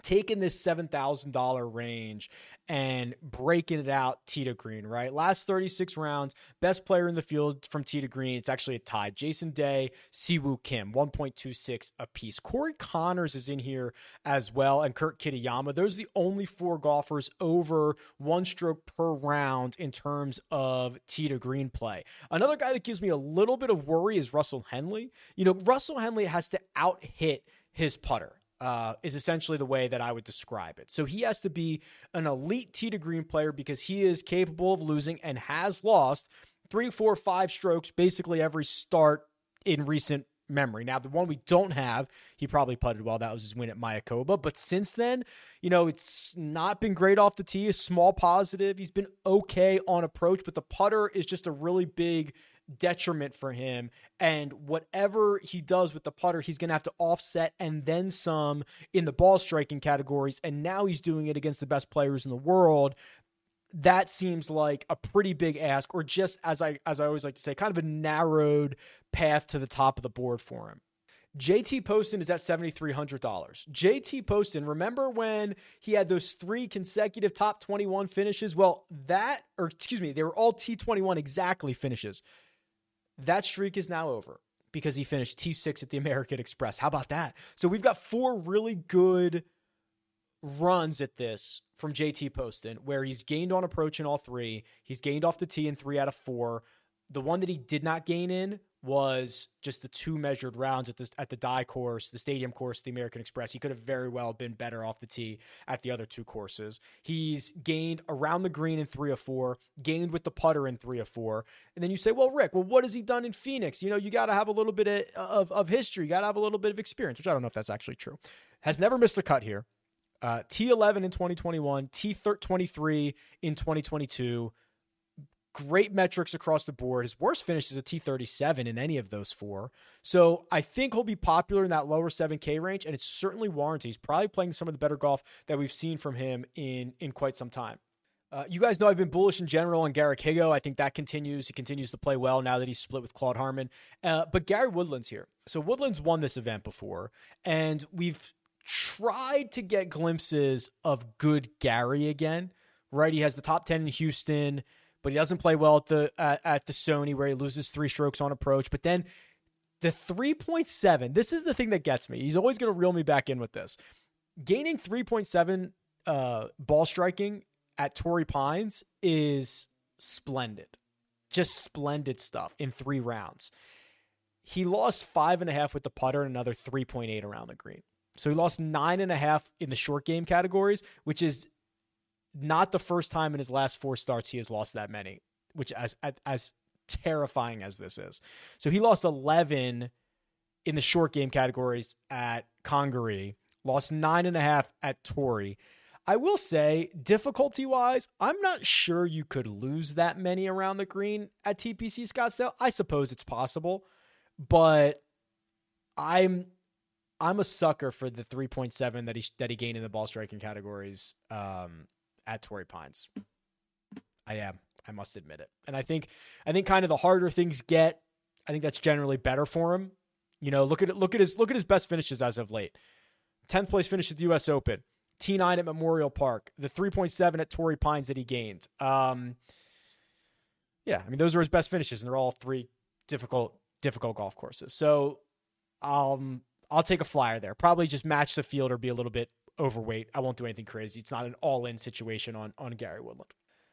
taking 0.01 0.39
this 0.39 0.61
$7,000 0.61 1.73
range 1.73 2.29
and 2.69 3.15
breaking 3.23 3.79
it 3.79 3.89
out 3.89 4.19
tee 4.27 4.43
to 4.43 4.53
green, 4.53 4.85
right? 4.85 5.11
Last 5.11 5.47
36 5.47 5.97
rounds, 5.97 6.35
best 6.61 6.85
player 6.85 7.07
in 7.07 7.15
the 7.15 7.21
field 7.23 7.65
from 7.65 7.83
tee 7.83 7.99
to 7.99 8.07
green. 8.07 8.37
It's 8.37 8.47
actually 8.47 8.75
a 8.75 8.79
tie. 8.79 9.09
Jason 9.09 9.49
Day, 9.49 9.89
Siwoo 10.11 10.61
Kim, 10.61 10.93
1.26 10.93 11.91
apiece. 11.97 12.39
Corey 12.39 12.73
Conners 12.73 13.33
is 13.33 13.49
in 13.49 13.59
here 13.59 13.93
as 14.23 14.53
well, 14.53 14.83
and 14.83 14.93
Kurt 14.93 15.17
Kitayama. 15.17 15.73
Those 15.73 15.95
are 15.95 16.03
the 16.03 16.09
only 16.15 16.45
four 16.45 16.77
golfers 16.77 17.29
over 17.41 17.95
one 18.19 18.45
stroke 18.45 18.85
per 18.85 19.13
round 19.13 19.75
in 19.79 19.89
terms 19.89 20.39
of 20.51 20.99
tee 21.07 21.27
to 21.27 21.39
green 21.39 21.71
play. 21.71 22.03
Another 22.29 22.55
guy 22.55 22.71
that 22.71 22.83
gives 22.83 23.01
me 23.01 23.09
a 23.09 23.17
little 23.17 23.57
bit 23.57 23.71
of 23.71 23.87
worry 23.87 24.17
is 24.17 24.31
Russell 24.31 24.67
Henley. 24.69 25.11
You 25.35 25.45
know, 25.45 25.57
Russell 25.65 25.97
Henley 25.97 26.25
has 26.25 26.49
to 26.49 26.59
out 26.75 27.03
hit 27.03 27.43
his 27.71 27.97
putter 27.97 28.38
uh, 28.61 28.95
is 29.03 29.15
essentially 29.15 29.57
the 29.57 29.65
way 29.65 29.87
that 29.87 30.01
I 30.01 30.11
would 30.11 30.23
describe 30.23 30.79
it. 30.79 30.91
So 30.91 31.05
he 31.05 31.21
has 31.21 31.41
to 31.41 31.49
be 31.49 31.81
an 32.13 32.27
elite 32.27 32.73
tee 32.73 32.89
to 32.89 32.97
green 32.97 33.23
player 33.23 33.51
because 33.51 33.81
he 33.81 34.03
is 34.03 34.21
capable 34.21 34.73
of 34.73 34.81
losing 34.81 35.19
and 35.21 35.37
has 35.39 35.83
lost 35.83 36.29
three, 36.69 36.89
four, 36.89 37.15
five 37.15 37.51
strokes 37.51 37.91
basically 37.91 38.41
every 38.41 38.65
start 38.65 39.23
in 39.65 39.85
recent 39.85 40.25
memory. 40.49 40.83
Now, 40.83 40.99
the 40.99 41.09
one 41.09 41.27
we 41.27 41.39
don't 41.45 41.71
have, 41.71 42.07
he 42.35 42.47
probably 42.47 42.75
putted 42.75 43.03
well. 43.03 43.19
That 43.19 43.31
was 43.31 43.43
his 43.43 43.55
win 43.55 43.69
at 43.69 43.79
Mayakoba. 43.79 44.41
But 44.41 44.57
since 44.57 44.91
then, 44.91 45.23
you 45.61 45.69
know, 45.69 45.87
it's 45.87 46.33
not 46.35 46.81
been 46.81 46.93
great 46.93 47.19
off 47.19 47.35
the 47.35 47.43
tee. 47.43 47.67
A 47.69 47.73
small 47.73 48.13
positive. 48.13 48.77
He's 48.77 48.91
been 48.91 49.07
okay 49.25 49.79
on 49.87 50.03
approach, 50.03 50.41
but 50.43 50.55
the 50.55 50.61
putter 50.61 51.07
is 51.07 51.25
just 51.25 51.47
a 51.47 51.51
really 51.51 51.85
big 51.85 52.33
detriment 52.77 53.33
for 53.33 53.51
him. 53.51 53.89
And 54.19 54.53
whatever 54.53 55.39
he 55.43 55.61
does 55.61 55.93
with 55.93 56.03
the 56.03 56.11
putter, 56.11 56.41
he's 56.41 56.57
going 56.57 56.69
to 56.69 56.73
have 56.73 56.83
to 56.83 56.93
offset 56.97 57.53
and 57.59 57.85
then 57.85 58.11
some 58.11 58.63
in 58.93 59.05
the 59.05 59.13
ball 59.13 59.39
striking 59.39 59.79
categories. 59.79 60.39
And 60.43 60.61
now 60.61 60.85
he's 60.85 61.01
doing 61.01 61.27
it 61.27 61.37
against 61.37 61.59
the 61.59 61.65
best 61.65 61.89
players 61.89 62.25
in 62.25 62.29
the 62.29 62.35
world. 62.35 62.95
That 63.73 64.09
seems 64.09 64.49
like 64.49 64.85
a 64.89 64.95
pretty 64.95 65.33
big 65.33 65.57
ask, 65.57 65.93
or 65.93 66.03
just 66.03 66.39
as 66.43 66.59
I 66.59 66.79
as 66.87 66.99
I 66.99 67.05
always 67.05 67.23
like 67.23 67.35
to 67.35 67.41
say, 67.41 67.53
kind 67.53 67.69
of 67.69 67.77
a 67.77 67.85
narrowed 67.87 68.75
path 69.11 69.45
to 69.47 69.59
the 69.59 69.67
top 69.67 69.99
of 69.99 70.03
the 70.03 70.09
board 70.09 70.41
for 70.41 70.69
him. 70.69 70.81
JT 71.37 71.85
Poston 71.85 72.21
is 72.21 72.29
at 72.29 72.39
$7,300. 72.39 73.69
JT 73.71 74.25
Poston, 74.25 74.65
remember 74.65 75.09
when 75.09 75.55
he 75.79 75.93
had 75.93 76.09
those 76.09 76.31
three 76.31 76.67
consecutive 76.67 77.33
top 77.33 77.61
21 77.61 78.07
finishes? 78.07 78.55
Well, 78.55 78.85
that, 79.05 79.41
or 79.57 79.67
excuse 79.67 80.01
me, 80.01 80.11
they 80.11 80.23
were 80.23 80.35
all 80.35 80.51
T21 80.51 81.17
exactly 81.17 81.73
finishes. 81.73 82.23
That 83.25 83.45
streak 83.45 83.77
is 83.77 83.89
now 83.89 84.09
over 84.09 84.39
because 84.71 84.95
he 84.95 85.03
finished 85.03 85.39
T6 85.39 85.83
at 85.83 85.89
the 85.89 85.97
American 85.97 86.39
Express. 86.39 86.79
How 86.79 86.87
about 86.87 87.09
that? 87.09 87.35
So 87.55 87.67
we've 87.67 87.81
got 87.81 87.97
four 87.97 88.39
really 88.39 88.75
good 88.75 89.43
runs 90.41 91.01
at 91.01 91.17
this 91.17 91.61
from 91.77 91.93
JT 91.93 92.33
Poston 92.33 92.77
where 92.85 93.03
he's 93.03 93.23
gained 93.23 93.51
on 93.51 93.63
approach 93.63 93.99
in 93.99 94.05
all 94.05 94.17
three. 94.17 94.63
He's 94.83 95.01
gained 95.01 95.25
off 95.25 95.37
the 95.37 95.45
tee 95.45 95.67
in 95.67 95.75
three 95.75 95.99
out 95.99 96.07
of 96.07 96.15
four. 96.15 96.63
The 97.11 97.21
one 97.21 97.39
that 97.39 97.49
he 97.49 97.57
did 97.57 97.83
not 97.83 98.05
gain 98.05 98.29
in 98.29 98.59
was 98.81 99.49
just 99.61 99.81
the 99.81 99.87
two 99.87 100.17
measured 100.17 100.55
rounds 100.55 100.87
at 100.87 100.95
the 100.95 101.09
at 101.17 101.29
the 101.29 101.35
Dye 101.35 101.65
course, 101.65 102.09
the 102.09 102.19
stadium 102.19 102.51
course, 102.51 102.79
the 102.79 102.91
American 102.91 103.19
Express. 103.19 103.51
He 103.51 103.59
could 103.59 103.71
have 103.71 103.81
very 103.81 104.07
well 104.07 104.31
been 104.31 104.53
better 104.53 104.85
off 104.85 104.99
the 104.99 105.07
tee 105.07 105.39
at 105.67 105.81
the 105.81 105.91
other 105.91 106.05
two 106.05 106.23
courses. 106.23 106.79
He's 107.03 107.51
gained 107.51 108.01
around 108.07 108.43
the 108.43 108.49
green 108.49 108.79
in 108.79 108.85
three 108.85 109.11
of 109.11 109.19
four, 109.19 109.59
gained 109.81 110.11
with 110.11 110.23
the 110.23 110.31
putter 110.31 110.67
in 110.67 110.77
three 110.77 110.99
of 110.99 111.09
four. 111.09 111.45
And 111.75 111.83
then 111.83 111.91
you 111.91 111.97
say, 111.97 112.11
well, 112.11 112.31
Rick, 112.31 112.53
well, 112.53 112.63
what 112.63 112.83
has 112.83 112.93
he 112.93 113.01
done 113.01 113.25
in 113.25 113.33
Phoenix? 113.33 113.83
You 113.83 113.89
know, 113.89 113.97
you 113.97 114.11
got 114.11 114.27
to 114.27 114.33
have 114.33 114.47
a 114.47 114.53
little 114.53 114.71
bit 114.71 115.11
of, 115.15 115.51
of, 115.51 115.69
history. 115.69 116.05
You 116.05 116.09
got 116.09 116.21
to 116.21 116.27
have 116.27 116.37
a 116.37 116.41
little 116.41 116.59
bit 116.59 116.71
of 116.71 116.79
experience, 116.79 117.19
which 117.19 117.27
I 117.27 117.33
don't 117.33 117.41
know 117.41 117.47
if 117.47 117.53
that's 117.53 117.69
actually 117.69 117.95
true. 117.95 118.17
Has 118.61 118.79
never 118.79 118.97
missed 118.97 119.17
a 119.17 119.23
cut 119.23 119.43
here. 119.43 119.65
Uh, 120.21 120.43
T11 120.49 121.03
in 121.03 121.11
2021, 121.11 121.87
T23 121.87 123.13
in 123.41 123.55
2022 123.55 124.51
great 125.67 125.93
metrics 125.93 126.33
across 126.33 126.63
the 126.63 126.71
board. 126.71 127.05
His 127.05 127.19
worst 127.19 127.45
finish 127.45 127.71
is 127.71 127.77
a 127.77 127.83
T37 127.83 128.67
in 128.67 128.77
any 128.77 128.97
of 128.97 129.09
those 129.09 129.31
four. 129.31 129.71
So 130.01 130.45
I 130.51 130.61
think 130.61 130.93
he'll 130.93 131.03
be 131.03 131.15
popular 131.15 131.63
in 131.63 131.69
that 131.71 131.87
lower 131.87 132.09
7K 132.09 132.61
range, 132.61 132.85
and 132.85 132.93
it's 132.93 133.05
certainly 133.05 133.49
warranted. 133.49 133.87
He's 133.87 133.97
probably 133.97 134.27
playing 134.27 134.53
some 134.53 134.67
of 134.67 134.73
the 134.73 134.77
better 134.77 134.97
golf 134.97 135.23
that 135.47 135.57
we've 135.57 135.73
seen 135.73 135.97
from 135.97 136.15
him 136.15 136.45
in, 136.55 136.93
in 136.99 137.11
quite 137.11 137.35
some 137.35 137.49
time. 137.49 137.79
Uh, 138.31 138.43
you 138.47 138.59
guys 138.59 138.79
know 138.79 138.87
I've 138.87 138.97
been 138.97 139.09
bullish 139.09 139.41
in 139.41 139.47
general 139.47 139.81
on 139.81 139.91
Garrick 139.91 140.19
Higgo. 140.19 140.51
I 140.51 140.59
think 140.59 140.77
that 140.77 140.93
continues. 140.93 141.47
He 141.47 141.53
continues 141.53 141.89
to 141.91 141.97
play 141.97 142.15
well 142.15 142.41
now 142.41 142.59
that 142.59 142.67
he's 142.67 142.77
split 142.77 143.01
with 143.01 143.13
Claude 143.13 143.37
Harmon. 143.37 143.71
Uh, 144.03 144.25
but 144.31 144.45
Gary 144.45 144.67
Woodland's 144.67 145.09
here. 145.09 145.27
So 145.47 145.59
Woodland's 145.59 145.99
won 145.99 146.21
this 146.21 146.37
event 146.37 146.63
before, 146.63 147.11
and 147.43 147.83
we've 147.91 148.33
tried 148.63 149.51
to 149.53 149.63
get 149.63 149.89
glimpses 149.89 150.69
of 150.83 151.17
good 151.17 151.49
Gary 151.59 152.07
again. 152.07 152.51
Right? 152.91 153.13
He 153.13 153.21
has 153.21 153.35
the 153.35 153.41
top 153.41 153.65
10 153.65 153.81
in 153.81 153.87
Houston 153.87 154.63
but 155.03 155.11
he 155.11 155.15
doesn't 155.15 155.37
play 155.37 155.55
well 155.55 155.77
at 155.77 155.85
the 155.85 156.11
at, 156.17 156.65
the 156.65 156.73
Sony 156.73 157.15
where 157.15 157.27
he 157.27 157.33
loses 157.33 157.69
three 157.69 157.89
strokes 157.89 158.21
on 158.21 158.31
approach. 158.31 158.69
But 158.69 158.83
then 158.83 159.05
the 159.81 159.89
3.7, 159.89 161.13
this 161.13 161.31
is 161.31 161.43
the 161.43 161.53
thing 161.53 161.69
that 161.69 161.83
gets 161.83 162.09
me. 162.09 162.19
He's 162.19 162.35
always 162.35 162.57
going 162.57 162.71
to 162.73 162.77
reel 162.77 162.93
me 162.93 163.03
back 163.03 163.29
in 163.29 163.39
with 163.39 163.53
this. 163.53 163.77
Gaining 164.43 164.77
3.7 164.77 165.71
uh, 166.05 166.47
ball 166.57 166.85
striking 166.85 167.43
at 167.77 167.95
Torrey 167.95 168.25
Pines 168.25 168.83
is 169.01 169.67
splendid. 169.97 170.67
Just 171.29 171.55
splendid 171.63 172.19
stuff 172.19 172.53
in 172.59 172.71
three 172.71 172.99
rounds. 172.99 173.51
He 174.41 174.65
lost 174.65 175.05
five 175.05 175.41
and 175.41 175.49
a 175.49 175.53
half 175.53 175.73
with 175.73 175.83
the 175.83 175.89
putter 175.89 176.23
and 176.23 176.35
another 176.35 176.53
3.8 176.53 177.23
around 177.23 177.47
the 177.47 177.55
green. 177.55 177.83
So 178.17 178.29
he 178.29 178.35
lost 178.35 178.59
nine 178.59 178.99
and 178.99 179.11
a 179.11 179.15
half 179.15 179.49
in 179.59 179.69
the 179.69 179.75
short 179.75 180.05
game 180.05 180.25
categories, 180.25 180.83
which 181.03 181.21
is 181.21 181.47
not 182.41 182.71
the 182.71 182.79
first 182.79 183.11
time 183.11 183.33
in 183.33 183.39
his 183.39 183.49
last 183.49 183.79
four 183.79 183.95
starts 183.95 184.29
he 184.29 184.37
has 184.37 184.49
lost 184.49 184.73
that 184.73 184.89
many, 184.89 185.21
which 185.53 185.71
as 185.71 185.95
as 186.25 186.53
terrifying 186.87 187.63
as 187.63 187.77
this 187.77 187.97
is. 187.97 188.21
So 188.57 188.69
he 188.69 188.79
lost 188.79 189.05
11 189.05 189.89
in 190.65 190.75
the 190.75 190.81
short 190.81 191.13
game 191.13 191.29
categories 191.29 191.95
at 192.09 192.45
Congaree, 192.63 193.35
lost 193.63 193.91
nine 193.91 194.25
and 194.25 194.35
a 194.35 194.41
half 194.41 194.71
at 194.81 195.03
Torrey. 195.03 195.57
I 196.07 196.15
will 196.15 196.37
say, 196.37 196.89
difficulty 197.01 197.67
wise, 197.67 198.07
I'm 198.19 198.39
not 198.41 198.65
sure 198.65 199.05
you 199.05 199.23
could 199.23 199.45
lose 199.45 199.93
that 199.93 200.17
many 200.17 200.47
around 200.47 200.77
the 200.77 200.85
green 200.85 201.29
at 201.45 201.59
TPC 201.59 202.11
Scottsdale. 202.11 202.53
I 202.59 202.71
suppose 202.71 203.11
it's 203.11 203.23
possible, 203.23 203.85
but 204.39 205.03
I'm 205.97 206.47
I'm 207.21 207.39
a 207.39 207.43
sucker 207.43 207.91
for 207.91 208.09
the 208.09 208.23
3.7 208.23 209.05
that 209.05 209.15
he 209.15 209.23
that 209.37 209.49
he 209.49 209.55
gained 209.55 209.77
in 209.77 209.83
the 209.83 209.89
ball 209.89 210.07
striking 210.07 210.39
categories 210.39 211.13
um, 211.29 211.85
at 212.29 212.43
Torrey 212.43 212.65
Pines. 212.65 213.09
I 214.27 214.35
am. 214.35 214.59
I 214.87 214.91
must 214.91 215.17
admit 215.17 215.39
it. 215.39 215.49
And 215.67 215.75
I 215.75 215.81
think 215.81 216.07
I 216.45 216.51
think 216.51 216.67
kind 216.67 216.85
of 216.85 216.89
the 216.89 216.97
harder 216.97 217.29
things 217.29 217.61
get, 217.61 218.01
I 218.47 218.51
think 218.51 218.63
that's 218.63 218.79
generally 218.79 219.17
better 219.17 219.45
for 219.45 219.73
him. 219.73 219.91
You 220.39 220.51
know, 220.51 220.63
look 220.63 220.81
at 220.81 220.89
it, 220.89 220.95
look 220.95 221.15
at 221.15 221.19
his 221.19 221.37
look 221.37 221.49
at 221.51 221.55
his 221.55 221.65
best 221.65 221.89
finishes 221.89 222.21
as 222.21 222.37
of 222.37 222.51
late. 222.51 222.77
10th 223.49 223.69
place 223.69 223.87
finish 223.87 224.11
at 224.11 224.17
the 224.17 224.31
US 224.31 224.47
Open, 224.47 224.83
T9 225.19 225.57
at 225.57 225.65
Memorial 225.65 226.11
Park, 226.11 226.51
the 226.57 226.69
3.7 226.69 227.39
at 227.39 227.49
Torrey 227.49 227.75
Pines 227.75 228.07
that 228.07 228.17
he 228.17 228.23
gained. 228.23 228.67
Um 228.79 229.35
yeah, 230.85 231.01
I 231.05 231.09
mean 231.09 231.17
those 231.17 231.35
are 231.35 231.39
his 231.39 231.49
best 231.49 231.71
finishes 231.71 232.01
and 232.01 232.09
they're 232.09 232.17
all 232.17 232.31
three 232.31 232.69
difficult 233.07 233.55
difficult 233.81 234.15
golf 234.15 234.35
courses. 234.35 234.73
So 234.73 235.19
um, 235.81 236.41
I'll 236.69 236.83
take 236.83 237.01
a 237.01 237.05
flyer 237.05 237.39
there. 237.39 237.55
Probably 237.55 237.87
just 237.87 238.05
match 238.05 238.35
the 238.35 238.43
field 238.43 238.71
or 238.71 238.77
be 238.77 238.89
a 238.89 238.93
little 238.93 239.11
bit 239.11 239.29
overweight. 239.59 240.09
I 240.13 240.19
won't 240.19 240.37
do 240.37 240.45
anything 240.45 240.65
crazy. 240.65 240.99
It's 240.99 241.11
not 241.11 241.25
an 241.25 241.35
all 241.41 241.65
in 241.65 241.77
situation 241.77 242.35
on, 242.35 242.53
on 242.57 242.71
Gary 242.71 243.01
Woodland. 243.01 243.31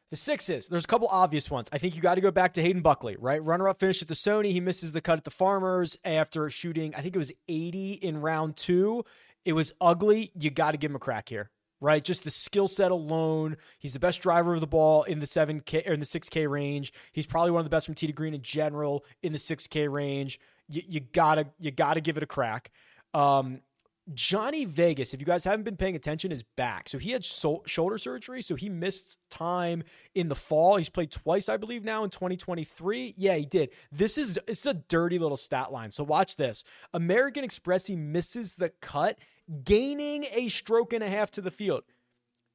The 0.09 0.15
six 0.15 0.49
is 0.49 0.69
there's 0.69 0.85
a 0.85 0.87
couple 0.87 1.09
obvious 1.09 1.51
ones. 1.51 1.67
I 1.73 1.79
think 1.79 1.95
you 1.95 2.01
got 2.01 2.15
to 2.15 2.21
go 2.21 2.31
back 2.31 2.53
to 2.53 2.61
Hayden 2.61 2.81
Buckley, 2.81 3.17
right? 3.19 3.43
Runner 3.43 3.67
up 3.67 3.79
finish 3.79 4.01
at 4.01 4.07
the 4.07 4.13
Sony. 4.13 4.51
He 4.51 4.61
misses 4.61 4.93
the 4.93 5.01
cut 5.01 5.17
at 5.17 5.25
the 5.25 5.31
Farmers 5.31 5.97
after 6.05 6.49
shooting, 6.49 6.95
I 6.95 7.01
think 7.01 7.15
it 7.15 7.19
was 7.19 7.33
80 7.49 7.93
in 7.93 8.21
round 8.21 8.55
two. 8.55 9.03
It 9.43 9.53
was 9.53 9.73
ugly. 9.81 10.31
You 10.37 10.49
got 10.49 10.71
to 10.71 10.77
give 10.77 10.91
him 10.91 10.95
a 10.95 10.99
crack 10.99 11.27
here, 11.27 11.49
right? 11.81 12.03
Just 12.03 12.23
the 12.23 12.31
skill 12.31 12.69
set 12.69 12.91
alone. 12.91 13.57
He's 13.79 13.93
the 13.93 13.99
best 13.99 14.21
driver 14.21 14.55
of 14.55 14.61
the 14.61 14.67
ball 14.67 15.03
in 15.03 15.19
the 15.19 15.25
7K 15.25 15.87
or 15.89 15.93
in 15.93 15.99
the 15.99 16.05
6K 16.05 16.49
range. 16.49 16.93
He's 17.11 17.25
probably 17.25 17.51
one 17.51 17.59
of 17.59 17.65
the 17.65 17.69
best 17.69 17.85
from 17.85 17.95
tee 17.95 18.07
to 18.07 18.13
green 18.13 18.33
in 18.33 18.41
general 18.41 19.03
in 19.21 19.33
the 19.33 19.39
6K 19.39 19.91
range. 19.91 20.39
You, 20.69 20.83
you 20.87 20.99
gotta 20.99 21.47
you 21.59 21.71
gotta 21.71 22.01
give 22.01 22.17
it 22.17 22.23
a 22.23 22.27
crack. 22.27 22.71
Um, 23.13 23.61
Johnny 24.13 24.63
Vegas, 24.63 25.13
if 25.13 25.19
you 25.19 25.25
guys 25.25 25.43
haven't 25.43 25.63
been 25.63 25.75
paying 25.75 25.95
attention, 25.95 26.31
is 26.31 26.43
back. 26.43 26.87
So 26.87 26.97
he 26.97 27.11
had 27.11 27.25
so- 27.25 27.63
shoulder 27.65 27.97
surgery, 27.97 28.41
so 28.41 28.55
he 28.55 28.69
missed 28.69 29.19
time 29.29 29.83
in 30.15 30.29
the 30.29 30.35
fall. 30.35 30.77
He's 30.77 30.89
played 30.89 31.11
twice, 31.11 31.49
I 31.49 31.57
believe, 31.57 31.83
now 31.83 32.03
in 32.03 32.09
2023. 32.09 33.13
Yeah, 33.17 33.35
he 33.35 33.45
did. 33.45 33.69
This 33.91 34.17
is 34.17 34.39
it's 34.47 34.65
a 34.65 34.75
dirty 34.75 35.19
little 35.19 35.37
stat 35.37 35.71
line. 35.71 35.91
So 35.91 36.03
watch 36.03 36.37
this. 36.37 36.63
American 36.93 37.43
Express, 37.43 37.87
he 37.87 37.95
misses 37.95 38.55
the 38.55 38.69
cut, 38.81 39.17
gaining 39.63 40.25
a 40.31 40.47
stroke 40.47 40.93
and 40.93 41.03
a 41.03 41.09
half 41.09 41.29
to 41.31 41.41
the 41.41 41.51
field. 41.51 41.83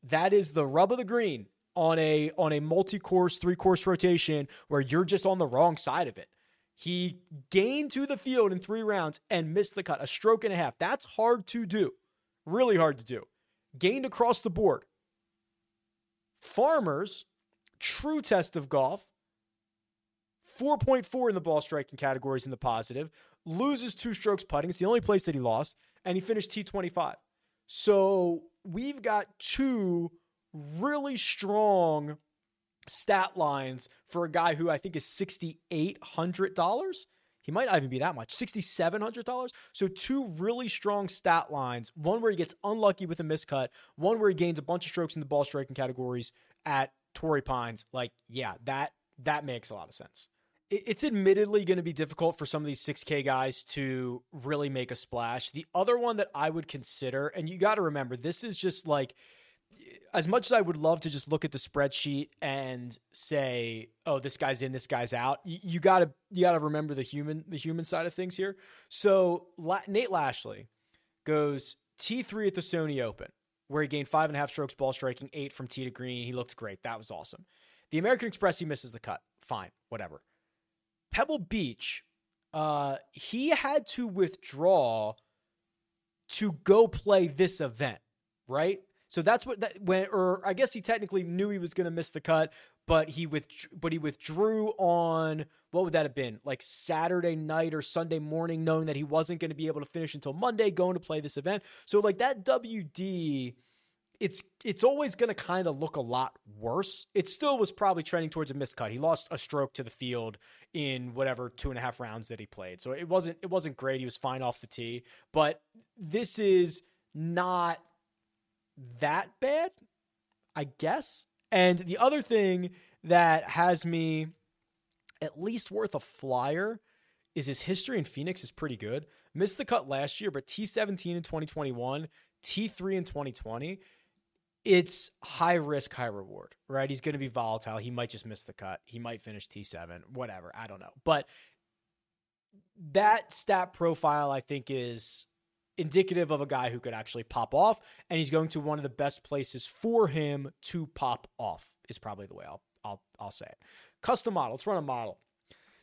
That 0.02 0.32
is 0.32 0.52
the 0.52 0.66
rub 0.66 0.90
of 0.90 0.98
the 0.98 1.04
green 1.04 1.48
on 1.74 1.98
a 1.98 2.30
on 2.36 2.52
a 2.52 2.60
multi-course, 2.60 3.36
three-course 3.36 3.86
rotation 3.86 4.48
where 4.68 4.80
you're 4.80 5.04
just 5.04 5.26
on 5.26 5.38
the 5.38 5.46
wrong 5.46 5.76
side 5.76 6.08
of 6.08 6.16
it. 6.16 6.28
He 6.74 7.20
gained 7.50 7.90
to 7.92 8.06
the 8.06 8.16
field 8.16 8.52
in 8.52 8.58
three 8.58 8.82
rounds 8.82 9.20
and 9.30 9.54
missed 9.54 9.74
the 9.74 9.82
cut, 9.82 10.02
a 10.02 10.06
stroke 10.06 10.44
and 10.44 10.52
a 10.52 10.56
half. 10.56 10.78
That's 10.78 11.04
hard 11.04 11.46
to 11.48 11.66
do. 11.66 11.92
Really 12.44 12.76
hard 12.76 12.98
to 12.98 13.04
do. 13.04 13.24
Gained 13.78 14.04
across 14.04 14.40
the 14.40 14.50
board. 14.50 14.84
Farmers, 16.40 17.24
true 17.78 18.20
test 18.20 18.56
of 18.56 18.68
golf, 18.68 19.08
4.4 20.60 21.28
in 21.28 21.34
the 21.34 21.40
ball 21.40 21.60
striking 21.60 21.96
categories 21.96 22.44
in 22.44 22.50
the 22.50 22.56
positive, 22.56 23.10
loses 23.44 23.94
two 23.94 24.14
strokes 24.14 24.44
putting. 24.44 24.70
It's 24.70 24.78
the 24.78 24.86
only 24.86 25.00
place 25.00 25.24
that 25.24 25.34
he 25.34 25.40
lost, 25.40 25.78
and 26.04 26.16
he 26.16 26.20
finished 26.20 26.50
T25. 26.50 27.14
So 27.66 28.42
we've 28.64 29.00
got 29.00 29.26
two 29.38 30.10
really 30.52 31.16
strong 31.16 32.18
stat 32.88 33.36
lines 33.36 33.88
for 34.08 34.24
a 34.24 34.30
guy 34.30 34.54
who 34.54 34.70
I 34.70 34.78
think 34.78 34.96
is 34.96 35.04
$6,800. 35.04 37.06
He 37.42 37.50
might 37.50 37.66
not 37.66 37.76
even 37.76 37.90
be 37.90 37.98
that 37.98 38.14
much, 38.14 38.34
$6,700. 38.34 39.50
So, 39.72 39.88
two 39.88 40.26
really 40.38 40.68
strong 40.68 41.08
stat 41.08 41.50
lines 41.50 41.90
one 41.96 42.20
where 42.20 42.30
he 42.30 42.36
gets 42.36 42.54
unlucky 42.62 43.06
with 43.06 43.20
a 43.20 43.24
miscut, 43.24 43.68
one 43.96 44.20
where 44.20 44.28
he 44.28 44.34
gains 44.34 44.58
a 44.58 44.62
bunch 44.62 44.86
of 44.86 44.90
strokes 44.90 45.16
in 45.16 45.20
the 45.20 45.26
ball 45.26 45.44
striking 45.44 45.74
categories 45.74 46.32
at 46.64 46.92
Torrey 47.14 47.42
Pines. 47.42 47.84
Like, 47.92 48.12
yeah, 48.28 48.54
that 48.64 48.92
that 49.18 49.44
makes 49.44 49.70
a 49.70 49.74
lot 49.74 49.88
of 49.88 49.94
sense. 49.94 50.28
It's 50.70 51.04
admittedly 51.04 51.66
going 51.66 51.76
to 51.76 51.82
be 51.82 51.92
difficult 51.92 52.38
for 52.38 52.46
some 52.46 52.62
of 52.62 52.66
these 52.66 52.80
6K 52.80 53.26
guys 53.26 53.62
to 53.64 54.22
really 54.32 54.70
make 54.70 54.90
a 54.90 54.94
splash. 54.94 55.50
The 55.50 55.66
other 55.74 55.98
one 55.98 56.16
that 56.16 56.30
I 56.34 56.48
would 56.48 56.66
consider, 56.66 57.28
and 57.28 57.46
you 57.46 57.58
got 57.58 57.74
to 57.74 57.82
remember, 57.82 58.16
this 58.16 58.42
is 58.42 58.56
just 58.56 58.86
like 58.86 59.14
as 60.14 60.28
much 60.28 60.46
as 60.46 60.52
I 60.52 60.60
would 60.60 60.76
love 60.76 61.00
to 61.00 61.10
just 61.10 61.30
look 61.30 61.44
at 61.44 61.52
the 61.52 61.58
spreadsheet 61.58 62.30
and 62.40 62.98
say, 63.12 63.88
"Oh, 64.04 64.18
this 64.18 64.36
guy's 64.36 64.62
in, 64.62 64.72
this 64.72 64.86
guy's 64.86 65.12
out," 65.12 65.40
you, 65.44 65.80
gotta 65.80 66.12
you 66.30 66.42
gotta 66.42 66.58
remember 66.58 66.94
the 66.94 67.02
human 67.02 67.44
the 67.48 67.56
human 67.56 67.84
side 67.84 68.06
of 68.06 68.14
things 68.14 68.36
here. 68.36 68.56
So 68.88 69.46
La- 69.56 69.80
Nate 69.86 70.10
Lashley 70.10 70.68
goes 71.24 71.76
T 71.98 72.22
three 72.22 72.46
at 72.46 72.54
the 72.54 72.60
Sony 72.60 73.02
Open, 73.02 73.32
where 73.68 73.82
he 73.82 73.88
gained 73.88 74.08
five 74.08 74.28
and 74.28 74.36
a 74.36 74.38
half 74.38 74.50
strokes 74.50 74.74
ball 74.74 74.92
striking, 74.92 75.30
eight 75.32 75.52
from 75.52 75.66
tee 75.66 75.84
to 75.84 75.90
green. 75.90 76.26
He 76.26 76.32
looked 76.32 76.56
great. 76.56 76.82
That 76.82 76.98
was 76.98 77.10
awesome. 77.10 77.46
The 77.90 77.98
American 77.98 78.28
Express, 78.28 78.58
he 78.58 78.64
misses 78.64 78.92
the 78.92 79.00
cut. 79.00 79.20
Fine, 79.42 79.70
whatever. 79.88 80.22
Pebble 81.10 81.38
Beach, 81.38 82.04
uh, 82.54 82.96
he 83.12 83.50
had 83.50 83.86
to 83.88 84.06
withdraw 84.06 85.14
to 86.28 86.52
go 86.64 86.88
play 86.88 87.28
this 87.28 87.60
event, 87.60 87.98
right? 88.48 88.80
So 89.12 89.20
that's 89.20 89.44
what 89.44 89.60
that 89.60 89.78
when 89.78 90.06
or 90.10 90.40
I 90.42 90.54
guess 90.54 90.72
he 90.72 90.80
technically 90.80 91.22
knew 91.22 91.50
he 91.50 91.58
was 91.58 91.74
going 91.74 91.84
to 91.84 91.90
miss 91.90 92.08
the 92.08 92.20
cut, 92.22 92.50
but 92.86 93.10
he 93.10 93.26
with 93.26 93.46
but 93.70 93.92
he 93.92 93.98
withdrew 93.98 94.68
on 94.78 95.44
what 95.70 95.84
would 95.84 95.92
that 95.92 96.06
have 96.06 96.14
been? 96.14 96.40
Like 96.44 96.62
Saturday 96.62 97.36
night 97.36 97.74
or 97.74 97.82
Sunday 97.82 98.20
morning 98.20 98.64
knowing 98.64 98.86
that 98.86 98.96
he 98.96 99.04
wasn't 99.04 99.38
going 99.38 99.50
to 99.50 99.54
be 99.54 99.66
able 99.66 99.80
to 99.80 99.86
finish 99.86 100.14
until 100.14 100.32
Monday 100.32 100.70
going 100.70 100.94
to 100.94 101.00
play 101.00 101.20
this 101.20 101.36
event. 101.36 101.62
So 101.84 102.00
like 102.00 102.16
that 102.18 102.42
WD 102.42 103.52
it's 104.18 104.42
it's 104.64 104.82
always 104.82 105.14
going 105.14 105.28
to 105.28 105.34
kind 105.34 105.66
of 105.66 105.78
look 105.78 105.96
a 105.96 106.00
lot 106.00 106.38
worse. 106.58 107.06
It 107.14 107.28
still 107.28 107.58
was 107.58 107.70
probably 107.70 108.04
trending 108.04 108.30
towards 108.30 108.50
a 108.50 108.54
miscut. 108.54 108.92
He 108.92 108.98
lost 108.98 109.28
a 109.30 109.36
stroke 109.36 109.74
to 109.74 109.82
the 109.82 109.90
field 109.90 110.38
in 110.72 111.12
whatever 111.12 111.50
two 111.50 111.68
and 111.68 111.76
a 111.76 111.82
half 111.82 112.00
rounds 112.00 112.28
that 112.28 112.40
he 112.40 112.46
played, 112.46 112.80
so 112.80 112.92
it 112.92 113.10
wasn't 113.10 113.36
it 113.42 113.50
wasn't 113.50 113.76
great. 113.76 114.00
He 114.00 114.06
was 114.06 114.16
fine 114.16 114.40
off 114.40 114.58
the 114.58 114.66
tee, 114.66 115.02
but 115.34 115.60
this 115.98 116.38
is 116.38 116.82
not 117.14 117.78
that 119.00 119.30
bad, 119.40 119.72
I 120.56 120.64
guess. 120.78 121.26
And 121.50 121.78
the 121.80 121.98
other 121.98 122.22
thing 122.22 122.70
that 123.04 123.50
has 123.50 123.84
me 123.84 124.28
at 125.20 125.40
least 125.40 125.70
worth 125.70 125.94
a 125.94 126.00
flyer 126.00 126.80
is 127.34 127.46
his 127.46 127.62
history 127.62 127.98
in 127.98 128.04
Phoenix 128.04 128.42
is 128.42 128.50
pretty 128.50 128.76
good. 128.76 129.06
Missed 129.34 129.58
the 129.58 129.64
cut 129.64 129.88
last 129.88 130.20
year, 130.20 130.30
but 130.30 130.46
T17 130.46 130.88
in 131.16 131.22
2021, 131.22 132.08
T3 132.44 132.94
in 132.94 133.04
2020. 133.04 133.78
It's 134.64 135.10
high 135.24 135.54
risk, 135.54 135.92
high 135.92 136.06
reward, 136.06 136.54
right? 136.68 136.88
He's 136.88 137.00
going 137.00 137.14
to 137.14 137.18
be 137.18 137.28
volatile. 137.28 137.78
He 137.78 137.90
might 137.90 138.10
just 138.10 138.26
miss 138.26 138.44
the 138.44 138.52
cut. 138.52 138.80
He 138.84 138.98
might 138.98 139.22
finish 139.22 139.48
T7, 139.48 140.02
whatever. 140.12 140.52
I 140.54 140.66
don't 140.66 140.80
know. 140.80 140.92
But 141.04 141.26
that 142.92 143.32
stat 143.32 143.72
profile, 143.72 144.30
I 144.30 144.40
think, 144.40 144.66
is 144.68 145.26
indicative 145.82 146.30
of 146.30 146.40
a 146.40 146.46
guy 146.46 146.70
who 146.70 146.80
could 146.80 146.94
actually 146.94 147.24
pop 147.24 147.54
off, 147.54 147.80
and 148.08 148.18
he's 148.18 148.30
going 148.30 148.48
to 148.48 148.60
one 148.60 148.78
of 148.78 148.82
the 148.82 148.88
best 148.88 149.22
places 149.22 149.66
for 149.66 150.08
him 150.08 150.50
to 150.62 150.86
pop 150.94 151.28
off. 151.38 151.66
Is 151.88 151.98
probably 151.98 152.26
the 152.26 152.34
way 152.34 152.46
I'll 152.48 152.62
I'll 152.84 153.02
I'll 153.20 153.30
say 153.30 153.46
it. 153.46 153.58
Custom 154.00 154.34
model. 154.34 154.52
Let's 154.52 154.66
run 154.66 154.78
a 154.78 154.82
model. 154.82 155.18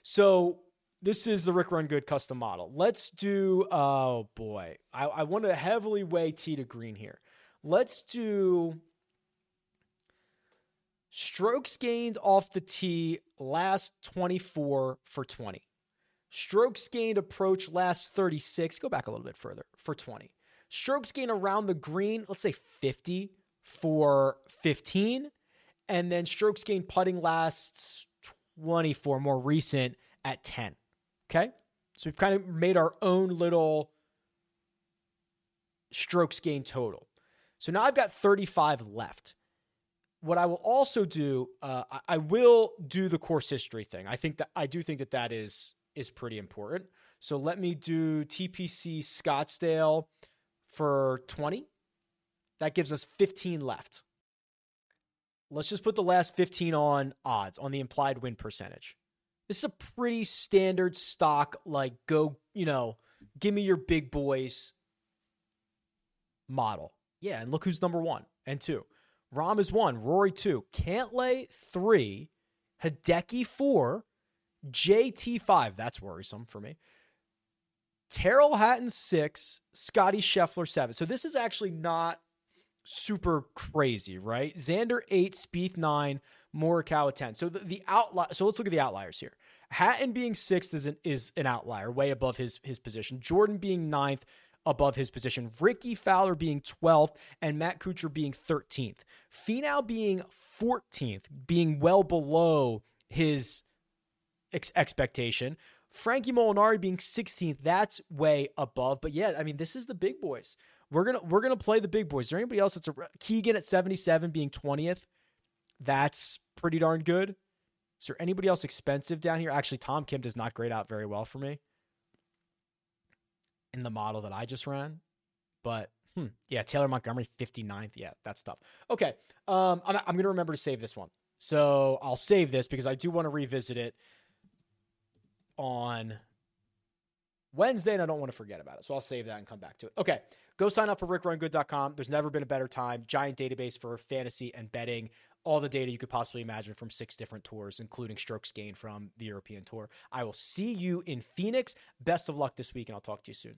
So 0.01 0.59
this 1.01 1.27
is 1.27 1.45
the 1.45 1.53
Rick 1.53 1.71
Run 1.71 1.87
Good 1.87 2.07
custom 2.07 2.39
model. 2.39 2.71
Let's 2.73 3.11
do. 3.11 3.67
Oh 3.71 4.29
boy, 4.35 4.77
I, 4.93 5.05
I 5.05 5.23
want 5.23 5.45
to 5.45 5.53
heavily 5.53 6.03
weigh 6.03 6.31
tee 6.31 6.55
to 6.55 6.63
green 6.63 6.95
here. 6.95 7.19
Let's 7.63 8.03
do 8.03 8.79
strokes 11.09 11.77
gained 11.77 12.17
off 12.23 12.51
the 12.51 12.61
tee 12.61 13.19
last 13.39 13.93
24 14.03 14.97
for 15.03 15.25
20. 15.25 15.61
Strokes 16.29 16.87
gained 16.87 17.17
approach 17.17 17.71
last 17.71 18.13
36. 18.13 18.79
Go 18.79 18.89
back 18.89 19.07
a 19.07 19.11
little 19.11 19.25
bit 19.25 19.37
further 19.37 19.65
for 19.77 19.95
20. 19.95 20.31
Strokes 20.69 21.11
gained 21.11 21.31
around 21.31 21.65
the 21.65 21.73
green, 21.73 22.25
let's 22.27 22.41
say 22.41 22.51
50 22.51 23.31
for 23.63 24.37
15. 24.61 25.31
And 25.87 26.11
then 26.11 26.27
strokes 26.27 26.63
gained 26.63 26.87
putting 26.87 27.19
lasts 27.19 28.05
24, 28.61 29.19
more 29.19 29.39
recent 29.39 29.95
at 30.23 30.43
10. 30.43 30.75
Okay. 31.29 31.51
So 31.97 32.09
we've 32.09 32.15
kind 32.15 32.35
of 32.35 32.47
made 32.47 32.77
our 32.77 32.93
own 33.01 33.29
little 33.29 33.91
strokes 35.91 36.39
gained 36.39 36.67
total. 36.67 37.07
So 37.57 37.71
now 37.71 37.81
I've 37.81 37.95
got 37.95 38.13
35 38.13 38.87
left. 38.87 39.33
What 40.21 40.37
I 40.37 40.45
will 40.45 40.61
also 40.63 41.05
do, 41.05 41.49
uh, 41.61 41.83
I 42.07 42.17
will 42.17 42.73
do 42.85 43.07
the 43.09 43.17
course 43.17 43.49
history 43.49 43.83
thing. 43.83 44.05
I 44.05 44.15
think 44.15 44.37
that 44.37 44.49
I 44.55 44.67
do 44.67 44.83
think 44.83 44.99
that 44.99 45.11
that 45.11 45.31
is 45.31 45.73
is 45.99 46.09
pretty 46.09 46.37
important. 46.37 46.85
So 47.19 47.37
let 47.37 47.59
me 47.59 47.75
do 47.75 48.23
TPC 48.23 48.99
Scottsdale 48.99 50.05
for 50.71 51.21
20. 51.27 51.67
That 52.59 52.73
gives 52.73 52.93
us 52.93 53.05
15 53.17 53.59
left. 53.61 54.03
Let's 55.51 55.69
just 55.69 55.83
put 55.83 55.95
the 55.95 56.03
last 56.03 56.35
15 56.35 56.73
on 56.73 57.13
odds 57.25 57.57
on 57.57 57.71
the 57.71 57.79
implied 57.79 58.19
win 58.19 58.35
percentage. 58.35 58.95
This 59.47 59.57
is 59.59 59.63
a 59.65 59.69
pretty 59.69 60.23
standard 60.23 60.95
stock, 60.95 61.57
like 61.65 61.93
go, 62.07 62.37
you 62.53 62.65
know, 62.65 62.97
give 63.39 63.53
me 63.53 63.61
your 63.61 63.77
big 63.77 64.11
boys 64.11 64.73
model. 66.47 66.93
Yeah, 67.19 67.41
and 67.41 67.51
look 67.51 67.65
who's 67.65 67.81
number 67.81 68.01
one 68.01 68.25
and 68.45 68.61
two. 68.61 68.85
Rahm 69.33 69.59
is 69.59 69.71
one, 69.71 69.97
Rory 69.97 70.31
two, 70.31 70.65
Cantlay 70.71 71.49
three, 71.49 72.29
Hideki 72.83 73.45
four, 73.45 74.05
JT5, 74.69 75.75
that's 75.75 76.01
worrisome 76.01 76.45
for 76.45 76.59
me. 76.59 76.77
Tyrrell 78.09 78.55
Hatton 78.55 78.89
six, 78.89 79.61
Scotty 79.73 80.19
Scheffler 80.19 80.67
seven. 80.67 80.93
So 80.93 81.05
this 81.05 81.25
is 81.25 81.35
actually 81.35 81.71
not 81.71 82.19
super 82.83 83.45
crazy, 83.53 84.17
right? 84.17 84.55
Xander 84.55 85.01
eight, 85.09 85.35
Spieth 85.35 85.77
nine, 85.77 86.19
Morikawa 86.55 87.13
10. 87.13 87.35
So 87.35 87.49
the, 87.49 87.59
the 87.59 87.83
outlier. 87.87 88.27
So 88.31 88.45
let's 88.45 88.57
look 88.57 88.67
at 88.67 88.71
the 88.71 88.79
outliers 88.79 89.19
here. 89.19 89.33
Hatton 89.69 90.11
being 90.11 90.33
sixth 90.33 90.73
is 90.73 90.87
an, 90.87 90.97
is 91.03 91.31
an 91.37 91.45
outlier, 91.45 91.91
way 91.91 92.09
above 92.09 92.37
his 92.37 92.59
his 92.63 92.79
position. 92.79 93.19
Jordan 93.19 93.57
being 93.57 93.91
ninth, 93.91 94.25
above 94.65 94.95
his 94.95 95.09
position. 95.09 95.51
Rickie 95.59 95.95
Fowler 95.95 96.35
being 96.35 96.61
12th 96.61 97.15
and 97.41 97.57
Matt 97.57 97.79
Kuchar 97.79 98.11
being 98.13 98.31
13th. 98.31 98.99
Finau 99.31 99.85
being 99.85 100.21
14th, 100.61 101.25
being 101.47 101.79
well 101.79 102.03
below 102.03 102.83
his 103.09 103.63
ex- 104.53 104.71
expectation. 104.75 105.57
Frankie 105.91 106.31
Molinari 106.31 106.79
being 106.79 106.97
16th, 106.97 107.57
that's 107.61 107.99
way 108.09 108.49
above. 108.57 108.99
But 109.01 109.11
yeah, 109.11 109.33
I 109.37 109.43
mean, 109.43 109.57
this 109.57 109.75
is 109.75 109.87
the 109.87 109.95
big 109.95 110.21
boys. 110.21 110.55
We're 110.91 111.03
gonna 111.03 111.21
we're 111.21 111.41
gonna 111.41 111.57
play 111.57 111.79
the 111.79 111.87
big 111.87 112.09
boys. 112.09 112.25
Is 112.25 112.29
there 112.31 112.39
anybody 112.39 112.59
else 112.59 112.73
that's 112.73 112.87
a 112.87 112.93
Keegan 113.19 113.55
at 113.55 113.63
77 113.63 114.31
being 114.31 114.49
20th? 114.49 115.01
That's 115.79 116.39
pretty 116.55 116.79
darn 116.79 117.01
good. 117.01 117.35
Is 117.99 118.07
there 118.07 118.15
anybody 118.19 118.47
else 118.47 118.63
expensive 118.63 119.19
down 119.19 119.39
here? 119.39 119.49
Actually, 119.49 119.79
Tom 119.79 120.05
Kim 120.05 120.21
does 120.21 120.35
not 120.35 120.53
grade 120.53 120.71
out 120.71 120.87
very 120.87 121.05
well 121.05 121.25
for 121.25 121.37
me 121.37 121.59
in 123.73 123.83
the 123.83 123.89
model 123.89 124.21
that 124.21 124.33
I 124.33 124.45
just 124.45 124.67
ran. 124.67 124.99
But 125.63 125.91
hmm, 126.15 126.27
yeah, 126.47 126.63
Taylor 126.63 126.87
Montgomery 126.87 127.27
59th. 127.37 127.91
Yeah, 127.95 128.11
that's 128.23 128.43
tough. 128.43 128.59
Okay. 128.89 129.13
Um, 129.47 129.81
I'm, 129.85 129.97
I'm 129.97 130.15
going 130.15 130.23
to 130.23 130.29
remember 130.29 130.53
to 130.53 130.57
save 130.57 130.79
this 130.79 130.95
one. 130.95 131.09
So 131.39 131.99
I'll 132.01 132.15
save 132.15 132.51
this 132.51 132.67
because 132.67 132.87
I 132.87 132.95
do 132.95 133.09
want 133.09 133.25
to 133.25 133.29
revisit 133.29 133.77
it 133.77 133.95
on 135.59 136.13
Wednesday 137.53 137.93
and 137.93 138.01
I 138.01 138.05
don't 138.05 138.19
want 138.19 138.31
to 138.31 138.35
forget 138.37 138.61
about 138.61 138.77
it. 138.77 138.85
So 138.85 138.93
I'll 138.93 139.01
save 139.01 139.25
that 139.25 139.37
and 139.37 139.45
come 139.45 139.59
back 139.59 139.77
to 139.79 139.87
it. 139.87 139.93
Okay. 139.97 140.19
Go 140.57 140.69
sign 140.69 140.89
up 140.89 140.99
for 140.99 141.07
rickrungood.com. 141.07 141.93
There's 141.95 142.09
never 142.09 142.29
been 142.29 142.43
a 142.43 142.47
better 142.47 142.67
time. 142.67 143.03
Giant 143.07 143.37
database 143.37 143.79
for 143.79 143.97
fantasy 143.97 144.53
and 144.55 144.71
betting. 144.71 145.09
All 145.43 145.59
the 145.59 145.69
data 145.69 145.91
you 145.91 145.97
could 145.97 146.09
possibly 146.09 146.41
imagine 146.41 146.73
from 146.73 146.89
six 146.89 147.15
different 147.15 147.43
tours, 147.43 147.79
including 147.79 148.17
strokes 148.17 148.51
gained 148.51 148.77
from 148.77 149.11
the 149.17 149.25
European 149.25 149.63
Tour. 149.63 149.89
I 150.11 150.23
will 150.23 150.33
see 150.33 150.73
you 150.73 151.01
in 151.05 151.21
Phoenix. 151.21 151.75
Best 152.01 152.29
of 152.29 152.37
luck 152.37 152.55
this 152.57 152.73
week, 152.73 152.89
and 152.89 152.95
I'll 152.95 153.01
talk 153.01 153.23
to 153.23 153.31
you 153.31 153.35
soon. 153.35 153.55